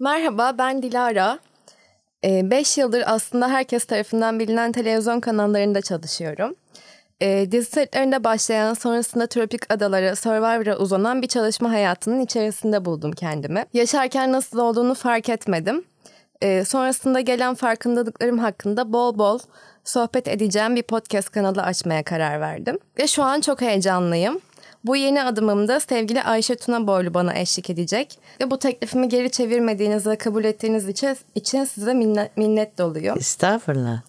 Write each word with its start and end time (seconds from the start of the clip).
Merhaba 0.00 0.58
ben 0.58 0.82
Dilara. 0.82 1.38
5 2.24 2.78
ee, 2.78 2.80
yıldır 2.80 3.02
aslında 3.06 3.48
herkes 3.48 3.84
tarafından 3.84 4.38
bilinen 4.38 4.72
televizyon 4.72 5.20
kanallarında 5.20 5.80
çalışıyorum. 5.82 6.54
Ee, 7.22 7.52
dizi 7.52 7.70
setlerinde 7.70 8.24
başlayan 8.24 8.74
sonrasında 8.74 9.26
tropik 9.26 9.72
adalara, 9.72 10.16
Survivor'a 10.16 10.76
uzanan 10.76 11.22
bir 11.22 11.26
çalışma 11.26 11.70
hayatının 11.70 12.20
içerisinde 12.20 12.84
buldum 12.84 13.12
kendimi. 13.12 13.66
Yaşarken 13.72 14.32
nasıl 14.32 14.58
olduğunu 14.58 14.94
fark 14.94 15.28
etmedim. 15.28 15.84
Ee, 16.42 16.64
sonrasında 16.64 17.20
gelen 17.20 17.54
farkındalıklarım 17.54 18.38
hakkında 18.38 18.92
bol 18.92 19.18
bol 19.18 19.38
sohbet 19.84 20.28
edeceğim 20.28 20.76
bir 20.76 20.82
podcast 20.82 21.30
kanalı 21.30 21.62
açmaya 21.62 22.02
karar 22.02 22.40
verdim. 22.40 22.78
Ve 22.98 23.06
şu 23.06 23.22
an 23.22 23.40
çok 23.40 23.60
heyecanlıyım. 23.60 24.40
Bu 24.84 24.96
yeni 24.96 25.22
adımımda 25.22 25.80
sevgili 25.80 26.22
Ayşe 26.22 26.56
Tuna 26.56 26.86
Boylu 26.86 27.14
bana 27.14 27.34
eşlik 27.34 27.70
edecek. 27.70 28.18
Ve 28.40 28.50
bu 28.50 28.58
teklifimi 28.58 29.08
geri 29.08 29.30
çevirmediğiniz 29.30 30.06
ve 30.06 30.16
kabul 30.16 30.44
ettiğiniz 30.44 30.88
için, 30.88 31.16
için 31.34 31.64
size 31.64 31.94
minnet, 31.94 32.36
minnet 32.36 32.78
doluyor. 32.78 33.16
Estağfurullah. 33.16 34.00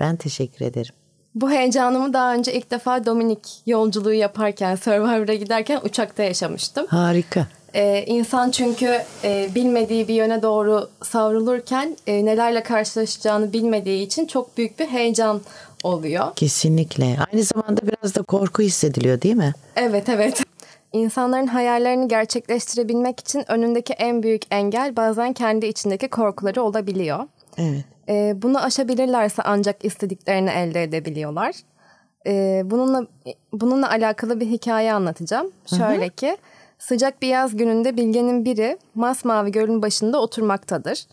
Ben 0.00 0.16
teşekkür 0.16 0.64
ederim. 0.64 0.94
Bu 1.34 1.50
heyecanımı 1.50 2.12
daha 2.12 2.34
önce 2.34 2.54
ilk 2.54 2.70
defa 2.70 3.06
Dominik 3.06 3.62
yolculuğu 3.66 4.12
yaparken, 4.12 4.76
Survivor'a 4.76 5.34
giderken 5.34 5.80
uçakta 5.84 6.22
yaşamıştım. 6.22 6.86
Harika. 6.86 7.46
Ee, 7.74 8.04
insan 8.06 8.50
çünkü 8.50 9.02
e, 9.24 9.48
bilmediği 9.54 10.08
bir 10.08 10.14
yöne 10.14 10.42
doğru 10.42 10.90
savrulurken 11.02 11.96
e, 12.06 12.24
nelerle 12.24 12.62
karşılaşacağını 12.62 13.52
bilmediği 13.52 14.06
için 14.06 14.26
çok 14.26 14.56
büyük 14.56 14.78
bir 14.78 14.86
heyecan 14.86 15.40
oluyor. 15.82 16.34
Kesinlikle. 16.36 17.16
Aynı 17.32 17.42
zamanda 17.42 17.80
biraz 17.82 18.14
da 18.14 18.22
korku 18.22 18.62
hissediliyor 18.62 19.22
değil 19.22 19.36
mi? 19.36 19.52
Evet 19.76 20.08
evet. 20.08 20.42
İnsanların 20.92 21.46
hayallerini 21.46 22.08
gerçekleştirebilmek 22.08 23.20
için 23.20 23.50
önündeki 23.50 23.92
en 23.92 24.22
büyük 24.22 24.42
engel 24.50 24.96
bazen 24.96 25.32
kendi 25.32 25.66
içindeki 25.66 26.08
korkuları 26.08 26.62
olabiliyor. 26.62 27.20
Evet. 27.58 27.84
Ee, 28.08 28.34
bunu 28.42 28.64
aşabilirlerse 28.64 29.42
ancak 29.42 29.84
istediklerini 29.84 30.50
elde 30.50 30.82
edebiliyorlar. 30.82 31.54
Ee, 32.26 32.62
bununla 32.64 33.06
bununla 33.52 33.90
alakalı 33.90 34.40
bir 34.40 34.46
hikaye 34.46 34.92
anlatacağım. 34.92 35.50
Şöyle 35.66 36.06
Hı-hı. 36.06 36.14
ki 36.14 36.36
sıcak 36.78 37.22
bir 37.22 37.28
yaz 37.28 37.56
gününde 37.56 37.96
Bilge'nin 37.96 38.44
biri 38.44 38.78
masmavi 38.94 39.52
gölün 39.52 39.82
başında 39.82 40.20
oturmaktadır 40.20 41.06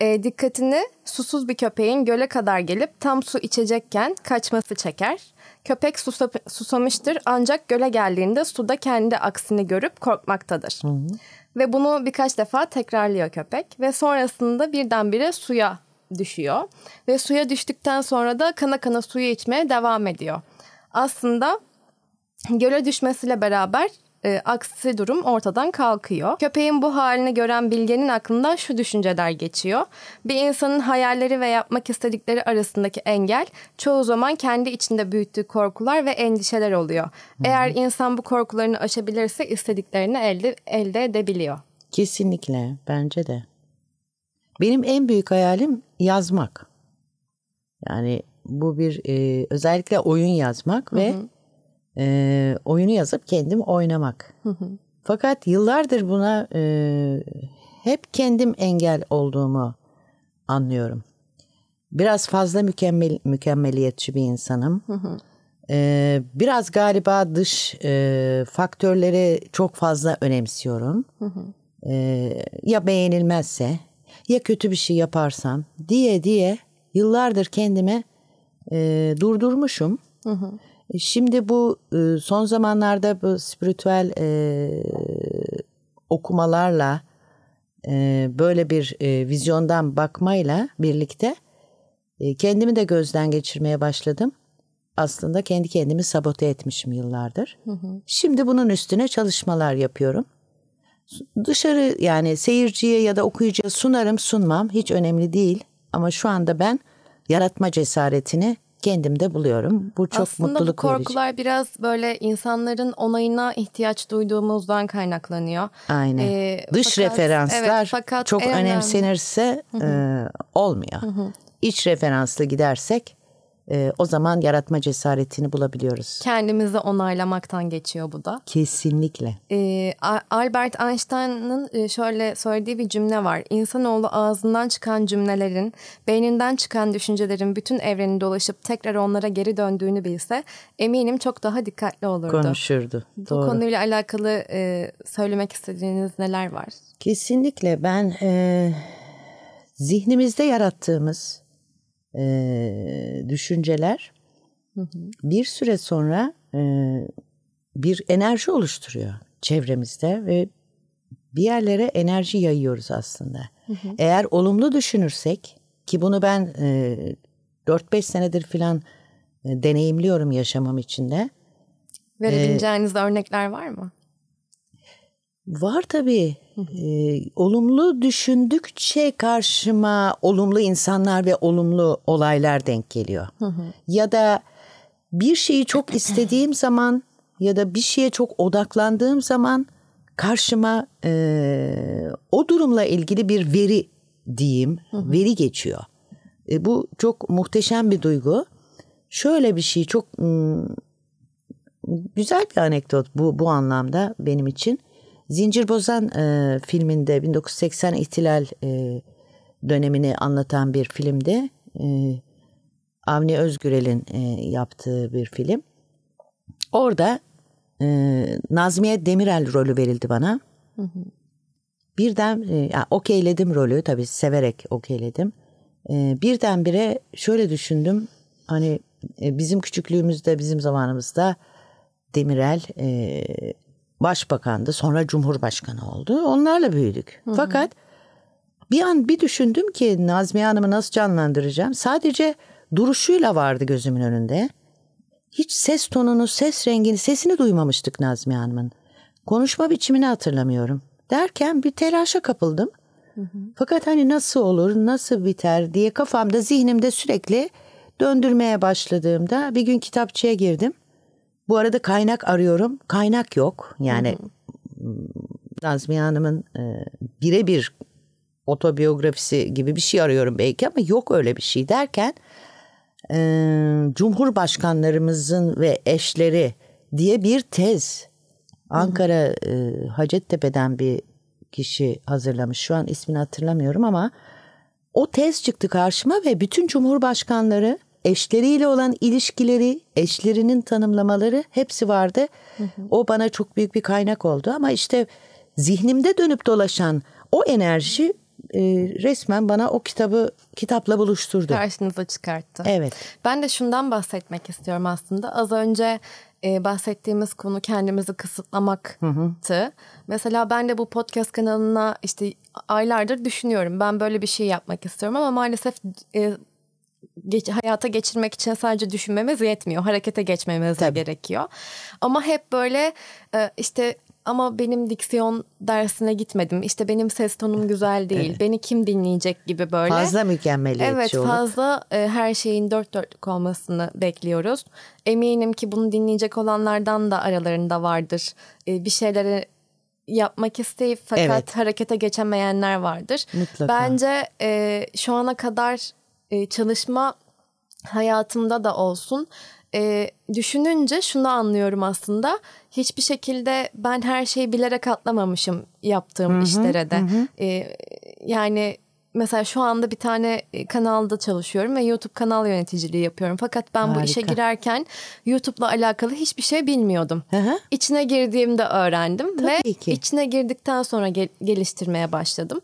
e, 0.00 0.22
dikkatini 0.22 0.82
susuz 1.04 1.48
bir 1.48 1.54
köpeğin 1.54 2.04
göle 2.04 2.26
kadar 2.26 2.58
gelip 2.58 3.00
tam 3.00 3.22
su 3.22 3.38
içecekken 3.38 4.14
kaçması 4.22 4.74
çeker. 4.74 5.20
Köpek 5.64 6.00
susa, 6.00 6.30
susamıştır 6.48 7.18
ancak 7.24 7.68
göle 7.68 7.88
geldiğinde 7.88 8.44
suda 8.44 8.76
kendi 8.76 9.16
aksini 9.16 9.66
görüp 9.66 10.00
korkmaktadır. 10.00 10.78
Hı 10.82 10.88
hı. 10.88 11.06
Ve 11.56 11.72
bunu 11.72 12.06
birkaç 12.06 12.38
defa 12.38 12.66
tekrarlıyor 12.66 13.30
köpek 13.30 13.66
ve 13.80 13.92
sonrasında 13.92 14.72
birdenbire 14.72 15.32
suya 15.32 15.78
düşüyor. 16.18 16.62
Ve 17.08 17.18
suya 17.18 17.48
düştükten 17.48 18.00
sonra 18.00 18.38
da 18.38 18.52
kana 18.52 18.78
kana 18.78 19.02
suyu 19.02 19.26
içmeye 19.26 19.68
devam 19.68 20.06
ediyor. 20.06 20.40
Aslında 20.92 21.60
göle 22.50 22.84
düşmesiyle 22.84 23.40
beraber 23.40 23.90
e, 24.24 24.40
aksi 24.44 24.98
durum 24.98 25.22
ortadan 25.22 25.70
kalkıyor. 25.70 26.38
Köpeğin 26.38 26.82
bu 26.82 26.96
halini 26.96 27.34
gören 27.34 27.70
bilgenin 27.70 28.08
aklından 28.08 28.56
şu 28.56 28.78
düşünceler 28.78 29.30
geçiyor. 29.30 29.86
Bir 30.24 30.34
insanın 30.34 30.80
hayalleri 30.80 31.40
ve 31.40 31.46
yapmak 31.46 31.90
istedikleri 31.90 32.42
arasındaki 32.42 33.00
engel 33.00 33.46
çoğu 33.78 34.04
zaman 34.04 34.34
kendi 34.34 34.70
içinde 34.70 35.12
büyüttüğü 35.12 35.46
korkular 35.46 36.06
ve 36.06 36.10
endişeler 36.10 36.72
oluyor. 36.72 37.04
Hı-hı. 37.04 37.42
Eğer 37.44 37.72
insan 37.74 38.18
bu 38.18 38.22
korkularını 38.22 38.80
aşabilirse 38.80 39.48
istediklerini 39.48 40.18
elde, 40.18 40.56
elde 40.66 41.04
edebiliyor. 41.04 41.58
Kesinlikle 41.90 42.76
bence 42.88 43.26
de. 43.26 43.42
Benim 44.60 44.84
en 44.84 45.08
büyük 45.08 45.30
hayalim 45.30 45.82
yazmak. 45.98 46.66
Yani 47.88 48.22
bu 48.46 48.78
bir 48.78 49.00
e, 49.08 49.46
özellikle 49.50 50.00
oyun 50.00 50.26
yazmak 50.26 50.92
ve 50.92 51.14
e, 51.98 52.56
oyunu 52.64 52.90
yazıp 52.90 53.26
kendim 53.26 53.60
oynamak. 53.60 54.34
Hı 54.42 54.48
hı. 54.48 54.78
Fakat 55.04 55.46
yıllardır 55.46 56.08
buna 56.08 56.48
e, 56.54 57.22
hep 57.84 58.14
kendim 58.14 58.54
engel 58.58 59.02
olduğumu 59.10 59.74
anlıyorum. 60.48 61.04
Biraz 61.92 62.28
fazla 62.28 62.62
mükemmel 62.62 63.18
mükemmeliyetçi 63.24 64.14
bir 64.14 64.22
insanım. 64.22 64.82
Hı 64.86 64.92
hı. 64.92 65.16
Ee, 65.70 66.22
biraz 66.34 66.70
galiba 66.70 67.34
dış 67.34 67.74
e, 67.84 68.44
faktörleri 68.50 69.40
çok 69.52 69.74
fazla 69.74 70.16
önemsiyorum. 70.20 71.04
Hı 71.18 71.24
hı. 71.24 71.44
Ee, 71.86 72.44
ya 72.62 72.86
beğenilmezse 72.86 73.78
ya 74.28 74.38
kötü 74.38 74.70
bir 74.70 74.76
şey 74.76 74.96
yaparsam 74.96 75.64
diye 75.88 76.22
diye 76.22 76.58
yıllardır 76.94 77.44
kendime 77.44 78.02
e, 78.72 79.14
durdurmuşum. 79.20 79.98
Hı 80.24 80.30
hı. 80.30 80.52
E, 80.90 80.98
şimdi 80.98 81.48
bu 81.48 81.78
e, 81.92 82.20
son 82.20 82.44
zamanlarda 82.44 83.22
bu 83.22 83.38
spiritüel 83.38 84.12
e, 84.18 84.82
okumalarla 86.10 87.02
e, 87.88 88.26
böyle 88.38 88.70
bir 88.70 88.96
e, 89.00 89.28
vizyondan 89.28 89.96
bakmayla 89.96 90.68
birlikte 90.78 91.34
e, 92.20 92.34
kendimi 92.34 92.76
de 92.76 92.84
gözden 92.84 93.30
geçirmeye 93.30 93.80
başladım. 93.80 94.32
Aslında 94.96 95.42
kendi 95.42 95.68
kendimi 95.68 96.02
sabote 96.02 96.46
etmişim 96.46 96.92
yıllardır. 96.92 97.58
Hı 97.64 97.70
hı. 97.70 98.00
Şimdi 98.06 98.46
bunun 98.46 98.68
üstüne 98.68 99.08
çalışmalar 99.08 99.74
yapıyorum. 99.74 100.24
Dışarı 101.44 101.96
yani 102.00 102.36
seyirciye 102.36 103.02
ya 103.02 103.16
da 103.16 103.22
okuyucuya 103.22 103.70
sunarım 103.70 104.18
sunmam 104.18 104.68
hiç 104.68 104.90
önemli 104.90 105.32
değil. 105.32 105.64
Ama 105.92 106.10
şu 106.10 106.28
anda 106.28 106.58
ben 106.58 106.80
yaratma 107.28 107.70
cesaretini 107.70 108.56
kendimde 108.82 109.34
buluyorum. 109.34 109.92
Bu 109.96 110.08
çok 110.08 110.22
Aslında 110.22 110.48
mutluluk 110.48 110.78
bu 110.78 110.82
korkular 110.82 111.26
verici. 111.26 111.38
biraz 111.38 111.66
böyle 111.78 112.18
insanların 112.18 112.92
onayına 112.92 113.52
ihtiyaç 113.52 114.10
duyduğumuzdan 114.10 114.86
kaynaklanıyor. 114.86 115.68
Aynen. 115.88 116.18
Ee, 116.18 116.66
Dış 116.72 116.94
fakat, 116.94 116.98
referanslar 117.10 117.78
evet, 117.78 117.88
fakat 117.90 118.26
çok 118.26 118.46
önemsenirse 118.46 119.62
e, 119.82 119.88
olmuyor. 120.54 121.02
Hı 121.02 121.06
hı. 121.06 121.32
İç 121.62 121.86
referanslı 121.86 122.44
gidersek 122.44 123.16
e, 123.70 123.92
o 123.98 124.04
zaman 124.04 124.40
yaratma 124.40 124.80
cesaretini 124.80 125.52
bulabiliyoruz. 125.52 126.20
Kendimizi 126.22 126.78
onaylamaktan 126.78 127.70
geçiyor 127.70 128.12
bu 128.12 128.24
da. 128.24 128.40
Kesinlikle. 128.46 129.34
E, 129.50 129.92
Albert 130.30 130.80
Einstein'ın 130.80 131.68
e, 131.72 131.88
şöyle 131.88 132.34
söylediği 132.34 132.78
bir 132.78 132.88
cümle 132.88 133.24
var. 133.24 133.42
İnsanoğlu 133.50 134.08
ağzından 134.12 134.68
çıkan 134.68 135.06
cümlelerin, 135.06 135.72
beyninden 136.06 136.56
çıkan 136.56 136.94
düşüncelerin 136.94 137.56
bütün 137.56 137.78
evreni 137.78 138.20
dolaşıp 138.20 138.62
tekrar 138.62 138.94
onlara 138.94 139.28
geri 139.28 139.56
döndüğünü 139.56 140.04
bilse 140.04 140.44
eminim 140.78 141.18
çok 141.18 141.42
daha 141.42 141.66
dikkatli 141.66 142.06
olurdu. 142.06 142.42
Konuşurdu. 142.42 143.04
Bu 143.16 143.30
Doğru. 143.30 143.48
konuyla 143.48 143.80
alakalı 143.80 144.44
e, 144.50 144.90
söylemek 145.06 145.52
istediğiniz 145.52 146.10
neler 146.18 146.52
var? 146.52 146.68
Kesinlikle 147.00 147.82
ben 147.82 148.14
e, 148.22 148.72
zihnimizde 149.74 150.42
yarattığımız 150.42 151.42
e, 152.14 153.24
düşünceler 153.28 154.12
hı 154.74 154.80
hı. 154.80 155.10
bir 155.22 155.44
süre 155.44 155.78
sonra 155.78 156.34
e, 156.54 156.58
bir 157.76 158.02
enerji 158.08 158.50
oluşturuyor 158.50 159.14
çevremizde 159.42 160.26
ve 160.26 160.48
bir 161.34 161.42
yerlere 161.42 161.84
enerji 161.84 162.38
yayıyoruz 162.38 162.90
aslında. 162.90 163.40
Hı 163.66 163.72
hı. 163.72 163.88
Eğer 163.98 164.26
olumlu 164.30 164.72
düşünürsek 164.72 165.56
ki 165.86 166.00
bunu 166.00 166.22
ben 166.22 166.54
e, 166.58 166.96
4-5 167.66 168.02
senedir 168.02 168.42
filan 168.42 168.82
e, 169.44 169.62
deneyimliyorum 169.62 170.32
yaşamam 170.32 170.78
içinde. 170.78 171.30
Verebileceğiniz 172.20 172.96
ee, 172.96 172.98
örnekler 172.98 173.46
var 173.46 173.68
mı? 173.68 173.90
Var 175.46 175.82
tabii. 175.88 176.36
Ee, 176.78 177.30
olumlu 177.36 178.02
düşündükçe 178.02 179.12
karşıma 179.16 180.16
olumlu 180.22 180.60
insanlar 180.60 181.26
ve 181.26 181.36
olumlu 181.36 182.00
olaylar 182.06 182.66
denk 182.66 182.90
geliyor. 182.90 183.26
Hı 183.38 183.46
hı. 183.46 183.62
Ya 183.88 184.12
da 184.12 184.42
bir 185.12 185.36
şeyi 185.36 185.64
çok 185.64 185.94
istediğim 185.94 186.54
zaman 186.64 187.02
ya 187.40 187.56
da 187.56 187.74
bir 187.74 187.80
şeye 187.80 188.10
çok 188.10 188.40
odaklandığım 188.40 189.22
zaman 189.22 189.66
karşıma 190.16 190.86
e, 191.04 192.10
o 192.32 192.48
durumla 192.48 192.84
ilgili 192.84 193.28
bir 193.28 193.52
veri 193.52 193.88
diyeyim, 194.36 194.78
hı 194.90 194.96
hı. 194.96 195.12
veri 195.12 195.34
geçiyor. 195.34 195.80
E, 196.50 196.64
bu 196.64 196.86
çok 196.98 197.30
muhteşem 197.30 197.90
bir 197.90 198.02
duygu. 198.02 198.44
Şöyle 199.10 199.56
bir 199.56 199.60
şey 199.60 199.84
çok 199.84 200.06
güzel 202.16 202.46
bir 202.50 202.60
anekdot 202.60 203.06
bu 203.14 203.38
bu 203.38 203.48
anlamda 203.48 204.14
benim 204.18 204.46
için. 204.46 204.78
Zincir 205.30 205.68
Bozan 205.68 206.08
e, 206.08 206.58
filminde 206.66 207.22
1980 207.22 207.94
ihtilal 207.94 208.46
e, 208.64 209.02
dönemini 209.68 210.16
anlatan 210.16 210.74
bir 210.74 210.84
filmde 210.84 211.50
e, 211.80 211.86
Avni 213.06 213.38
Özgürel'in 213.38 214.04
e, 214.12 214.18
yaptığı 214.48 215.12
bir 215.12 215.26
film. 215.26 215.62
Orada 216.72 217.20
e, 217.82 218.26
Nazmiye 218.50 219.06
Demirel 219.06 219.52
rolü 219.52 219.76
verildi 219.76 220.08
bana. 220.08 220.40
Hı 220.76 220.82
hı. 220.82 221.04
birden 221.98 222.42
e, 222.42 222.54
yani 222.54 222.84
okeyledim 222.90 223.54
rolü 223.54 223.82
tabii 223.82 224.06
severek 224.06 224.64
okeyledim. 224.70 225.32
E, 225.90 226.18
birdenbire 226.22 226.98
şöyle 227.14 227.50
düşündüm 227.50 228.08
hani 228.46 228.80
e, 229.22 229.38
bizim 229.38 229.60
küçüklüğümüzde 229.60 230.38
bizim 230.38 230.60
zamanımızda 230.60 231.36
Demirel 232.14 232.62
e, 232.78 233.24
başbakandı 234.00 234.72
sonra 234.72 235.06
cumhurbaşkanı 235.06 235.90
oldu 235.92 236.22
onlarla 236.22 236.72
büyüdük. 236.72 237.22
Hı 237.24 237.30
hı. 237.30 237.34
Fakat 237.34 237.70
bir 238.70 238.82
an 238.82 239.08
bir 239.08 239.20
düşündüm 239.20 239.72
ki 239.72 240.06
Nazmiye 240.06 240.46
Hanım'ı 240.46 240.70
nasıl 240.70 240.90
canlandıracağım 240.90 241.74
sadece 241.74 242.34
duruşuyla 242.76 243.34
vardı 243.34 243.64
gözümün 243.64 244.00
önünde. 244.00 244.48
Hiç 245.32 245.52
ses 245.52 245.86
tonunu, 245.86 246.26
ses 246.26 246.68
rengini, 246.68 246.98
sesini 246.98 247.38
duymamıştık 247.38 248.00
Nazmiye 248.00 248.40
Hanım'ın. 248.40 248.70
Konuşma 249.26 249.70
biçimini 249.70 250.06
hatırlamıyorum. 250.06 250.82
Derken 251.10 251.62
bir 251.62 251.70
telaşa 251.70 252.20
kapıldım. 252.20 252.70
Hı 253.14 253.20
hı. 253.20 253.38
Fakat 253.54 253.86
hani 253.86 254.08
nasıl 254.08 254.40
olur, 254.40 254.76
nasıl 254.76 255.24
biter 255.24 255.74
diye 255.74 255.90
kafamda, 255.90 256.40
zihnimde 256.40 256.90
sürekli 256.90 257.50
döndürmeye 258.00 258.62
başladığımda 258.62 259.54
bir 259.54 259.62
gün 259.62 259.78
kitapçıya 259.78 260.34
girdim. 260.34 260.72
Bu 261.50 261.56
arada 261.56 261.78
kaynak 261.78 262.28
arıyorum. 262.28 262.78
Kaynak 262.88 263.36
yok. 263.36 263.76
Yani. 263.80 264.18
Nazmiye 265.62 266.00
Hanım'ın 266.00 266.44
e, 266.58 266.84
birebir 267.22 267.74
otobiyografisi 268.46 269.54
gibi 269.54 269.76
bir 269.76 269.80
şey 269.80 270.00
arıyorum 270.00 270.38
belki 270.38 270.68
ama 270.68 270.76
yok 270.86 271.10
öyle 271.10 271.36
bir 271.36 271.42
şey 271.42 271.68
derken 271.68 272.14
e, 273.12 273.18
Cumhurbaşkanlarımızın 273.94 275.60
ve 275.60 275.82
eşleri 275.86 276.54
diye 276.96 277.22
bir 277.22 277.40
tez 277.40 278.08
Ankara 278.70 279.34
e, 279.46 279.86
Hacettepe'den 279.86 280.78
bir 280.78 281.00
kişi 281.52 282.00
hazırlamış. 282.06 282.58
Şu 282.58 282.74
an 282.74 282.86
ismini 282.86 283.18
hatırlamıyorum 283.18 283.84
ama 283.84 284.10
o 284.94 285.10
tez 285.10 285.42
çıktı 285.42 285.68
karşıma 285.68 286.14
ve 286.26 286.40
bütün 286.40 286.66
cumhurbaşkanları 286.66 287.78
eşleriyle 288.04 288.68
olan 288.68 288.94
ilişkileri, 289.00 289.80
eşlerinin 289.96 290.60
tanımlamaları 290.60 291.44
hepsi 291.50 291.88
vardı. 291.88 292.26
Hı 292.56 292.64
hı. 292.64 292.68
O 292.90 293.08
bana 293.08 293.28
çok 293.28 293.56
büyük 293.56 293.74
bir 293.74 293.80
kaynak 293.80 294.24
oldu 294.24 294.50
ama 294.56 294.70
işte 294.70 295.06
zihnimde 295.56 296.18
dönüp 296.18 296.46
dolaşan 296.46 297.02
o 297.32 297.44
enerji 297.44 298.12
e, 298.54 298.60
resmen 299.02 299.48
bana 299.48 299.70
o 299.70 299.82
kitabı 299.82 300.30
kitapla 300.56 300.98
buluşturdu. 300.98 301.52
Karşınıza 301.52 302.04
çıkarttı. 302.04 302.62
Evet. 302.66 302.92
Ben 303.24 303.42
de 303.42 303.48
şundan 303.48 303.90
bahsetmek 303.90 304.50
istiyorum 304.50 304.86
aslında. 304.86 305.34
Az 305.34 305.52
önce 305.52 306.00
e, 306.44 306.64
bahsettiğimiz 306.64 307.34
konu 307.34 307.60
kendimizi 307.60 308.14
kısıtlamaktı. 308.14 309.06
Hı 309.06 309.10
hı. 309.10 309.72
Mesela 310.06 310.50
ben 310.50 310.68
de 310.68 310.78
bu 310.78 310.86
podcast 310.86 311.32
kanalına 311.32 311.96
işte 312.02 312.32
aylardır 312.68 313.24
düşünüyorum. 313.24 313.80
Ben 313.80 314.00
böyle 314.00 314.22
bir 314.22 314.26
şey 314.26 314.46
yapmak 314.46 314.86
istiyorum 314.86 315.16
ama 315.16 315.30
maalesef 315.30 315.74
e, 316.14 316.32
geç, 317.28 317.48
hayata 317.48 317.88
geçirmek 317.88 318.34
için 318.34 318.54
sadece 318.54 318.90
düşünmemiz 318.90 319.40
yetmiyor. 319.40 319.82
Harekete 319.82 320.22
geçmemiz 320.22 320.78
Tabii. 320.78 320.94
gerekiyor. 320.94 321.44
Ama 322.00 322.22
hep 322.22 322.52
böyle 322.52 322.92
e, 323.34 323.50
işte 323.56 323.96
ama 324.24 324.58
benim 324.58 324.90
diksiyon 324.90 325.44
dersine 325.60 326.12
gitmedim. 326.12 326.62
İşte 326.62 326.88
benim 326.88 327.10
ses 327.10 327.36
tonum 327.36 327.68
güzel 327.68 328.08
değil. 328.08 328.30
Evet. 328.30 328.40
Beni 328.40 328.60
kim 328.60 328.86
dinleyecek 328.86 329.46
gibi 329.46 329.72
böyle. 329.72 329.94
Fazla 329.94 330.24
mükemmeliyetçi 330.24 330.94
Evet 330.94 331.14
olup. 331.14 331.26
fazla 331.26 331.82
e, 331.90 332.08
her 332.08 332.34
şeyin 332.34 332.70
dört 332.70 332.94
dörtlük 332.94 333.28
olmasını 333.28 333.90
bekliyoruz. 333.94 334.64
Eminim 335.06 335.52
ki 335.52 335.72
bunu 335.72 335.92
dinleyecek 335.92 336.38
olanlardan 336.38 337.10
da 337.10 337.22
aralarında 337.22 337.82
vardır. 337.82 338.32
E, 338.68 338.84
bir 338.84 338.90
şeyleri 338.90 339.46
yapmak 340.08 340.60
isteyip 340.60 340.98
fakat 341.06 341.26
evet. 341.26 341.56
harekete 341.56 341.96
geçemeyenler 341.96 342.76
vardır. 342.76 343.26
Mutlaka. 343.32 343.68
Bence 343.68 344.28
e, 344.40 344.86
şu 344.96 345.14
ana 345.14 345.34
kadar 345.34 345.90
e, 346.30 346.46
çalışma 346.46 347.14
hayatımda 347.86 348.64
da 348.64 348.76
olsun 348.76 349.26
e, 349.74 350.10
düşününce 350.34 351.02
şunu 351.02 351.28
anlıyorum 351.28 351.82
aslında. 351.82 352.38
Hiçbir 352.70 353.02
şekilde 353.02 353.70
ben 353.74 354.02
her 354.02 354.26
şeyi 354.26 354.52
bilerek 354.52 354.86
atlamamışım 354.86 355.66
yaptığım 355.82 356.34
hı 356.34 356.38
hı, 356.38 356.42
işlere 356.42 356.90
de. 356.90 356.98
Hı. 356.98 357.28
E, 357.44 357.76
yani 358.26 358.76
mesela 359.14 359.44
şu 359.44 359.60
anda 359.60 359.90
bir 359.90 359.96
tane 359.96 360.42
e, 360.52 360.66
kanalda 360.66 361.18
çalışıyorum 361.18 361.76
ve 361.76 361.82
YouTube 361.82 362.12
kanal 362.12 362.46
yöneticiliği 362.46 363.02
yapıyorum. 363.04 363.36
Fakat 363.40 363.74
ben 363.74 363.86
Harika. 363.86 364.00
bu 364.00 364.04
işe 364.04 364.20
girerken 364.20 364.86
YouTube'la 365.26 365.68
alakalı 365.68 366.12
hiçbir 366.12 366.42
şey 366.42 366.66
bilmiyordum. 366.66 367.22
Hı. 367.30 367.58
İçine 367.70 368.04
girdiğimde 368.04 368.64
öğrendim 368.64 369.36
Tabii 369.36 369.46
ve 369.46 369.72
ki. 369.72 369.92
içine 369.92 370.24
girdikten 370.24 370.82
sonra 370.82 371.08
gel- 371.08 371.28
geliştirmeye 371.44 372.12
başladım. 372.12 372.60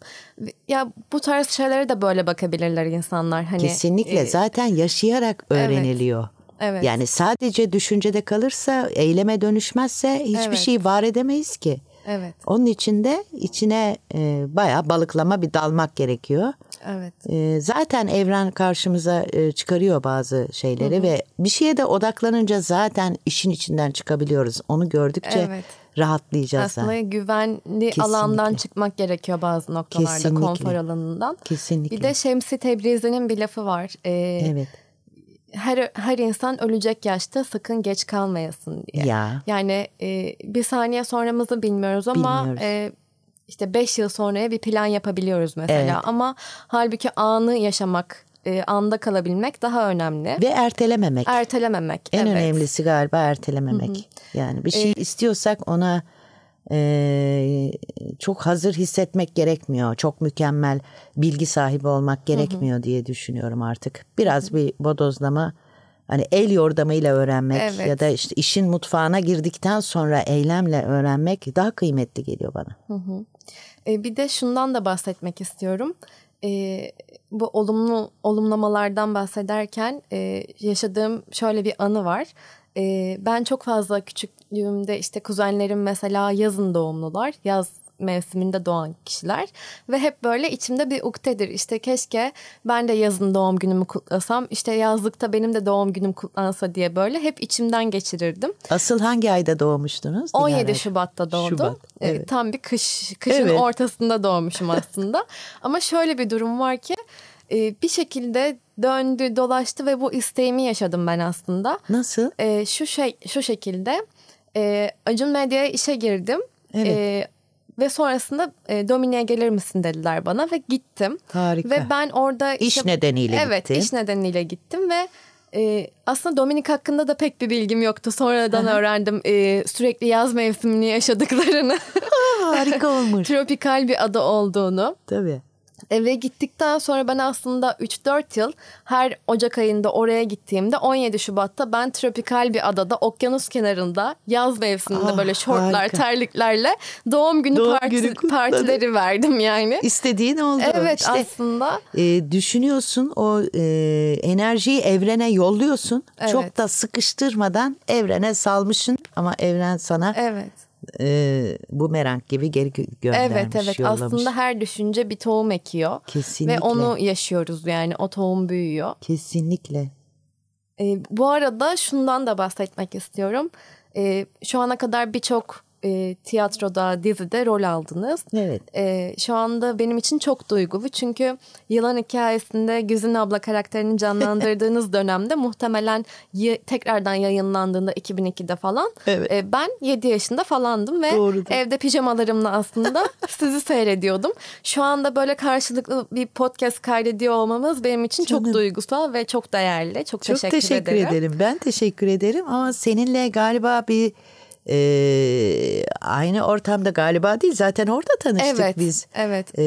Ya 0.69 0.93
bu 1.13 1.21
tarz 1.21 1.49
şeylere 1.51 1.89
de 1.89 2.03
böyle 2.03 2.27
bakabilirler 2.27 2.87
insanlar. 2.87 3.45
Hani 3.45 3.63
Kesinlikle 3.63 4.21
e, 4.21 4.27
zaten 4.27 4.67
yaşayarak 4.67 5.45
öğreniliyor. 5.51 6.21
Evet. 6.21 6.31
Evet. 6.61 6.85
Yani 6.85 7.07
sadece 7.07 7.73
düşüncede 7.73 8.21
kalırsa, 8.21 8.89
eyleme 8.95 9.41
dönüşmezse 9.41 10.21
hiçbir 10.25 10.49
evet. 10.49 10.59
şey 10.59 10.85
var 10.85 11.03
edemeyiz 11.03 11.57
ki. 11.57 11.81
Evet. 12.07 12.35
Onun 12.47 12.67
için 12.67 13.05
de 13.05 13.25
içine 13.33 13.97
e, 14.15 14.45
bayağı 14.49 14.89
balıklama 14.89 15.43
bir 15.43 15.55
dalmak 15.55 15.97
gerekiyor. 15.97 16.53
Evet. 16.87 17.15
E, 17.29 17.61
zaten 17.61 18.07
evren 18.07 18.51
karşımıza 18.51 19.27
e, 19.33 19.53
çıkarıyor 19.53 20.05
bazı 20.05 20.49
şeyleri 20.53 20.97
hı 20.97 20.99
hı. 20.99 21.03
ve 21.03 21.25
bir 21.39 21.49
şeye 21.49 21.77
de 21.77 21.85
odaklanınca 21.85 22.61
zaten 22.61 23.17
işin 23.27 23.51
içinden 23.51 23.91
çıkabiliyoruz. 23.91 24.61
Onu 24.69 24.89
gördükçe 24.89 25.47
evet. 25.49 25.65
rahatlayacağız. 25.99 26.65
Aslında 26.65 26.89
da. 26.89 27.01
güvenli 27.01 27.61
Kesinlikle. 27.61 28.03
alandan 28.03 28.55
çıkmak 28.55 28.97
gerekiyor 28.97 29.43
bazı 29.43 29.75
noktalarda 29.75 30.15
Kesinlikle. 30.15 30.47
konfor 30.47 30.75
alanından. 30.75 31.39
Kesinlikle. 31.45 31.97
Bir 31.97 32.03
de 32.03 32.15
Şemsi 32.15 32.59
Tebrizi'nin 32.59 33.29
bir 33.29 33.39
lafı 33.39 33.65
var. 33.65 33.95
Ee, 34.05 34.43
evet 34.53 34.69
her 35.57 35.91
her 35.95 36.19
insan 36.19 36.63
ölecek 36.65 37.05
yaşta 37.05 37.45
sakın 37.45 37.83
geç 37.83 38.07
kalmayasın 38.07 38.85
diye. 38.93 39.07
Ya. 39.07 39.43
Yani 39.47 39.89
e, 40.01 40.37
bir 40.45 40.63
saniye 40.63 41.05
sonramızı 41.05 41.63
bilmiyoruz 41.63 42.09
ama 42.09 42.41
bilmiyoruz. 42.41 42.63
E, 42.63 42.93
işte 43.49 43.75
beş 43.75 43.99
yıl 43.99 44.09
sonraya 44.09 44.51
bir 44.51 44.59
plan 44.59 44.87
yapabiliyoruz 44.87 45.57
mesela. 45.57 45.81
Evet. 45.81 46.05
Ama 46.05 46.35
halbuki 46.69 47.21
anı 47.21 47.57
yaşamak, 47.57 48.27
e, 48.47 48.63
anda 48.67 48.99
kalabilmek 48.99 49.63
daha 49.63 49.91
önemli. 49.91 50.37
Ve 50.43 50.47
ertelememek. 50.47 51.29
Ertelememek. 51.29 52.01
En 52.13 52.27
evet. 52.27 52.37
önemlisi 52.37 52.83
galiba 52.83 53.19
ertelememek. 53.19 53.89
Hı 53.89 53.93
hı. 53.93 54.39
Yani 54.39 54.65
bir 54.65 54.71
şey 54.71 54.91
ee, 54.91 54.95
istiyorsak 54.95 55.69
ona 55.69 56.03
e, 56.71 57.71
çok 58.19 58.47
hazır 58.47 58.75
hissetmek 58.75 59.35
gerekmiyor. 59.35 59.95
Çok 59.95 60.21
mükemmel 60.21 60.81
bilgi 61.17 61.47
sahibi 61.47 61.89
olmak 61.89 62.27
gerekmiyor 62.27 62.77
hı 62.77 62.81
hı. 62.81 62.83
diye 62.83 63.07
düşünüyorum 63.07 63.63
artık. 63.63 64.07
Biraz 64.19 64.45
hı 64.45 64.53
hı. 64.53 64.57
bir 64.57 64.73
bodozlama 64.79 65.53
hani 66.09 66.25
el 66.33 66.51
yordamıyla 66.51 67.15
öğrenmek 67.15 67.63
evet. 67.63 67.87
ya 67.87 67.99
da 67.99 68.09
işte 68.09 68.35
işin 68.35 68.69
mutfağına 68.69 69.21
girdikten 69.21 69.81
sonra 69.81 70.21
eylemle 70.21 70.83
öğrenmek 70.83 71.57
daha 71.57 71.71
kıymetli 71.71 72.25
geliyor 72.25 72.55
bana. 72.55 72.77
Hı 72.87 72.95
hı. 72.95 73.25
E, 73.87 74.05
bir 74.05 74.17
de 74.17 74.29
şundan 74.29 74.75
da 74.75 74.85
bahsetmek 74.85 75.41
istiyorum. 75.41 75.95
E, 76.45 76.81
bu 77.31 77.47
olumlu 77.47 78.11
olumlamalardan 78.23 79.15
bahsederken 79.15 80.03
e, 80.13 80.47
yaşadığım 80.61 81.23
şöyle 81.33 81.65
bir 81.65 81.75
anı 81.79 82.05
var. 82.05 82.27
E, 82.77 83.17
ben 83.21 83.45
çok 83.45 83.63
fazla 83.63 84.01
küçüklüğümde 84.01 84.99
işte 84.99 85.21
kuzenlerim 85.21 85.83
mesela 85.83 86.31
yazın 86.31 86.75
doğumlular. 86.75 87.35
Yaz 87.45 87.69
mevsiminde 87.99 88.67
doğan 88.67 88.95
kişiler 89.05 89.49
ve 89.89 89.99
hep 89.99 90.25
böyle 90.25 90.51
içimde 90.51 90.91
bir 90.91 91.03
uktedir. 91.03 91.49
İşte 91.49 91.79
keşke 91.79 92.33
ben 92.65 92.89
de 92.89 92.93
yazın 92.93 93.35
doğum 93.35 93.57
günümü 93.57 93.85
kutlasam, 93.85 94.47
işte 94.51 94.73
yazlıkta 94.73 95.33
benim 95.33 95.55
de 95.55 95.67
doğum 95.67 95.93
günüm 95.93 96.13
kutlansa 96.13 96.75
diye 96.75 96.97
böyle 96.97 97.23
hep 97.23 97.43
içimden 97.43 97.91
geçirirdim. 97.91 98.53
Asıl 98.71 99.01
hangi 99.01 99.33
ayda 99.33 99.59
doğmuştunuz? 99.59 100.31
17 100.33 100.59
yani? 100.59 100.75
Şubat'ta 100.75 101.31
doğdum. 101.33 101.49
Şubat, 101.49 101.77
evet. 102.01 102.21
ee, 102.21 102.25
tam 102.25 102.53
bir 102.53 102.59
kış 102.59 103.15
kışın 103.21 103.49
evet. 103.49 103.61
ortasında 103.61 104.23
doğmuşum 104.23 104.71
aslında. 104.71 105.27
Ama 105.63 105.81
şöyle 105.81 106.19
bir 106.19 106.31
durum 106.31 106.61
var 106.61 106.77
ki 106.77 106.96
e, 107.53 107.75
bir 107.83 107.89
şekilde 107.89 108.59
döndü 108.83 109.37
dolaştı 109.37 109.87
ve 109.87 110.01
bu 110.01 110.13
isteğimi 110.13 110.63
yaşadım 110.63 111.07
ben 111.07 111.19
aslında. 111.19 111.79
Nasıl? 111.89 112.31
E, 112.39 112.67
şu 112.67 112.87
şey 112.87 113.17
şu 113.29 113.43
şekilde 113.43 114.07
e, 114.57 114.91
Acun 115.07 115.29
Medya'ya 115.29 115.67
işe 115.67 115.95
girdim. 115.95 116.41
Evet. 116.75 116.87
E, 116.87 117.29
ve 117.79 117.89
sonrasında 117.89 118.53
e, 118.69 118.89
Domine'ye 118.89 119.23
gelir 119.23 119.49
misin 119.51 119.85
dediler 119.85 120.27
bana 120.27 120.49
ve 120.53 120.63
gittim. 120.69 121.19
Harika. 121.33 121.71
Ve 121.71 121.83
ben 121.91 122.11
orada... 122.11 122.55
iş 122.55 122.77
işte, 122.77 122.91
nedeniyle 122.91 123.37
evet, 123.37 123.63
gittin. 123.63 123.75
Evet 123.75 123.85
iş 123.85 123.93
nedeniyle 123.93 124.43
gittim 124.43 124.91
ve 124.91 125.09
e, 125.55 125.91
aslında 126.07 126.37
Dominik 126.37 126.69
hakkında 126.69 127.09
da 127.09 127.17
pek 127.17 127.41
bir 127.41 127.51
bilgim 127.51 127.83
yoktu. 127.83 128.13
Sonradan 128.13 128.67
öğrendim 128.67 129.21
e, 129.25 129.65
sürekli 129.67 130.07
yaz 130.07 130.35
mevsimini 130.35 130.87
yaşadıklarını. 130.87 131.79
harika 132.41 132.89
olmuş. 133.01 133.29
Tropikal 133.29 133.89
bir 133.89 134.05
ada 134.05 134.23
olduğunu. 134.23 134.97
Tabii. 135.07 135.41
Eve 135.91 136.15
gittikten 136.15 136.79
sonra 136.79 137.09
ben 137.09 137.19
aslında 137.19 137.73
3-4 137.81 138.39
yıl 138.41 138.53
her 138.85 139.17
Ocak 139.27 139.59
ayında 139.59 139.93
oraya 139.93 140.23
gittiğimde 140.23 140.77
17 140.77 141.19
Şubat'ta 141.19 141.73
ben 141.73 141.91
tropikal 141.91 142.55
bir 142.55 142.69
adada 142.69 142.97
okyanus 142.97 143.49
kenarında 143.49 144.15
yaz 144.27 144.59
mevsiminde 144.59 145.05
Ah, 145.13 145.19
böyle 145.19 145.35
şortlar 145.35 145.75
harika. 145.75 145.97
terliklerle 145.97 146.77
doğum 147.11 147.43
günü, 147.43 147.57
Doğum 147.57 147.77
parti- 147.77 147.89
günü 147.91 148.15
partileri 148.31 148.95
verdim 148.95 149.41
yani. 149.41 149.79
İstediğin 149.83 150.37
oldu. 150.37 150.63
Evet 150.75 151.01
İşte, 151.01 151.13
aslında 151.13 151.81
e, 151.97 152.31
düşünüyorsun 152.33 153.13
o 153.17 153.41
e, 153.55 153.63
enerjiyi 154.23 154.81
evrene 154.81 155.31
yolluyorsun. 155.31 156.03
Evet. 156.21 156.33
Çok 156.33 156.57
da 156.57 156.69
sıkıştırmadan 156.69 157.77
evrene 157.89 158.35
salmışsın 158.35 158.99
ama 159.17 159.35
evren 159.39 159.77
sana 159.77 160.15
evet. 160.19 160.51
E, 161.01 161.59
bumerang 161.71 162.27
gibi 162.29 162.51
geri 162.51 162.69
gö- 162.71 163.01
göndermiş, 163.01 163.37
Evet 163.37 163.57
evet 163.57 163.79
yollamış. 163.79 164.03
aslında 164.03 164.37
her 164.37 164.61
düşünce 164.61 165.11
bir 165.11 165.17
tohum 165.17 165.51
ekiyor. 165.51 166.01
Kesinlikle. 166.07 166.57
Ve 166.57 166.61
onu 166.61 166.99
yaşıyoruz 166.99 167.67
yani 167.67 167.97
o 167.97 168.09
tohum 168.09 168.49
büyüyor. 168.49 168.95
Kesinlikle. 169.01 169.91
Ee, 170.81 170.99
bu 171.11 171.29
arada 171.29 171.77
şundan 171.77 172.27
da 172.27 172.39
bahsetmek 172.39 172.95
istiyorum. 172.95 173.51
Ee, 173.97 174.27
şu 174.45 174.61
ana 174.61 174.77
kadar 174.79 175.15
birçok 175.15 175.65
e, 175.87 176.15
tiyatroda, 176.25 177.03
dizide 177.03 177.47
rol 177.47 177.63
aldınız. 177.63 178.25
Evet. 178.35 178.63
Ee, 178.77 179.15
şu 179.19 179.35
anda 179.35 179.79
benim 179.79 179.99
için 179.99 180.19
çok 180.19 180.51
duygulu. 180.51 180.89
Çünkü 180.89 181.39
Yılan 181.69 181.97
hikayesinde 181.97 182.81
Güzin 182.81 183.15
abla 183.15 183.39
karakterini 183.39 183.99
canlandırdığınız 183.99 184.93
dönemde 184.93 185.35
muhtemelen 185.35 186.05
y- 186.33 186.59
tekrardan 186.59 187.15
yayınlandığında 187.15 187.93
2002'de 187.93 188.57
falan 188.57 188.91
Evet. 189.07 189.33
e, 189.33 189.53
ben 189.53 189.71
7 189.81 190.09
yaşında 190.09 190.45
falandım 190.45 191.03
ve 191.03 191.13
Doğrudur. 191.17 191.51
evde 191.51 191.77
pijamalarımla 191.79 192.51
aslında 192.53 193.09
sizi 193.29 193.61
seyrediyordum. 193.61 194.33
Şu 194.65 194.83
anda 194.83 195.17
böyle 195.17 195.35
karşılıklı 195.35 196.07
bir 196.13 196.27
podcast 196.27 196.83
kaydediyor 196.83 197.35
olmamız 197.35 197.85
benim 197.85 198.05
için 198.05 198.25
Canım. 198.25 198.45
çok 198.45 198.55
duygusal 198.55 199.13
ve 199.13 199.25
çok 199.25 199.53
değerli. 199.53 200.05
Çok, 200.05 200.23
Çok 200.23 200.37
teşekkür, 200.37 200.61
teşekkür, 200.61 200.93
ederim. 200.93 201.09
ederim. 201.09 201.37
Ben 201.39 201.59
teşekkür 201.59 202.07
ederim 202.07 202.49
ama 202.49 202.73
seninle 202.73 203.29
galiba 203.29 203.85
bir 203.89 204.13
e, 204.71 205.85
aynı 206.01 206.47
ortamda 206.47 206.91
galiba 206.91 207.41
değil 207.41 207.55
zaten 207.55 207.87
orada 207.87 208.13
tanıştık 208.21 208.61
Evet, 208.61 208.79
biz. 208.79 209.07
evet. 209.15 209.59
E, 209.59 209.63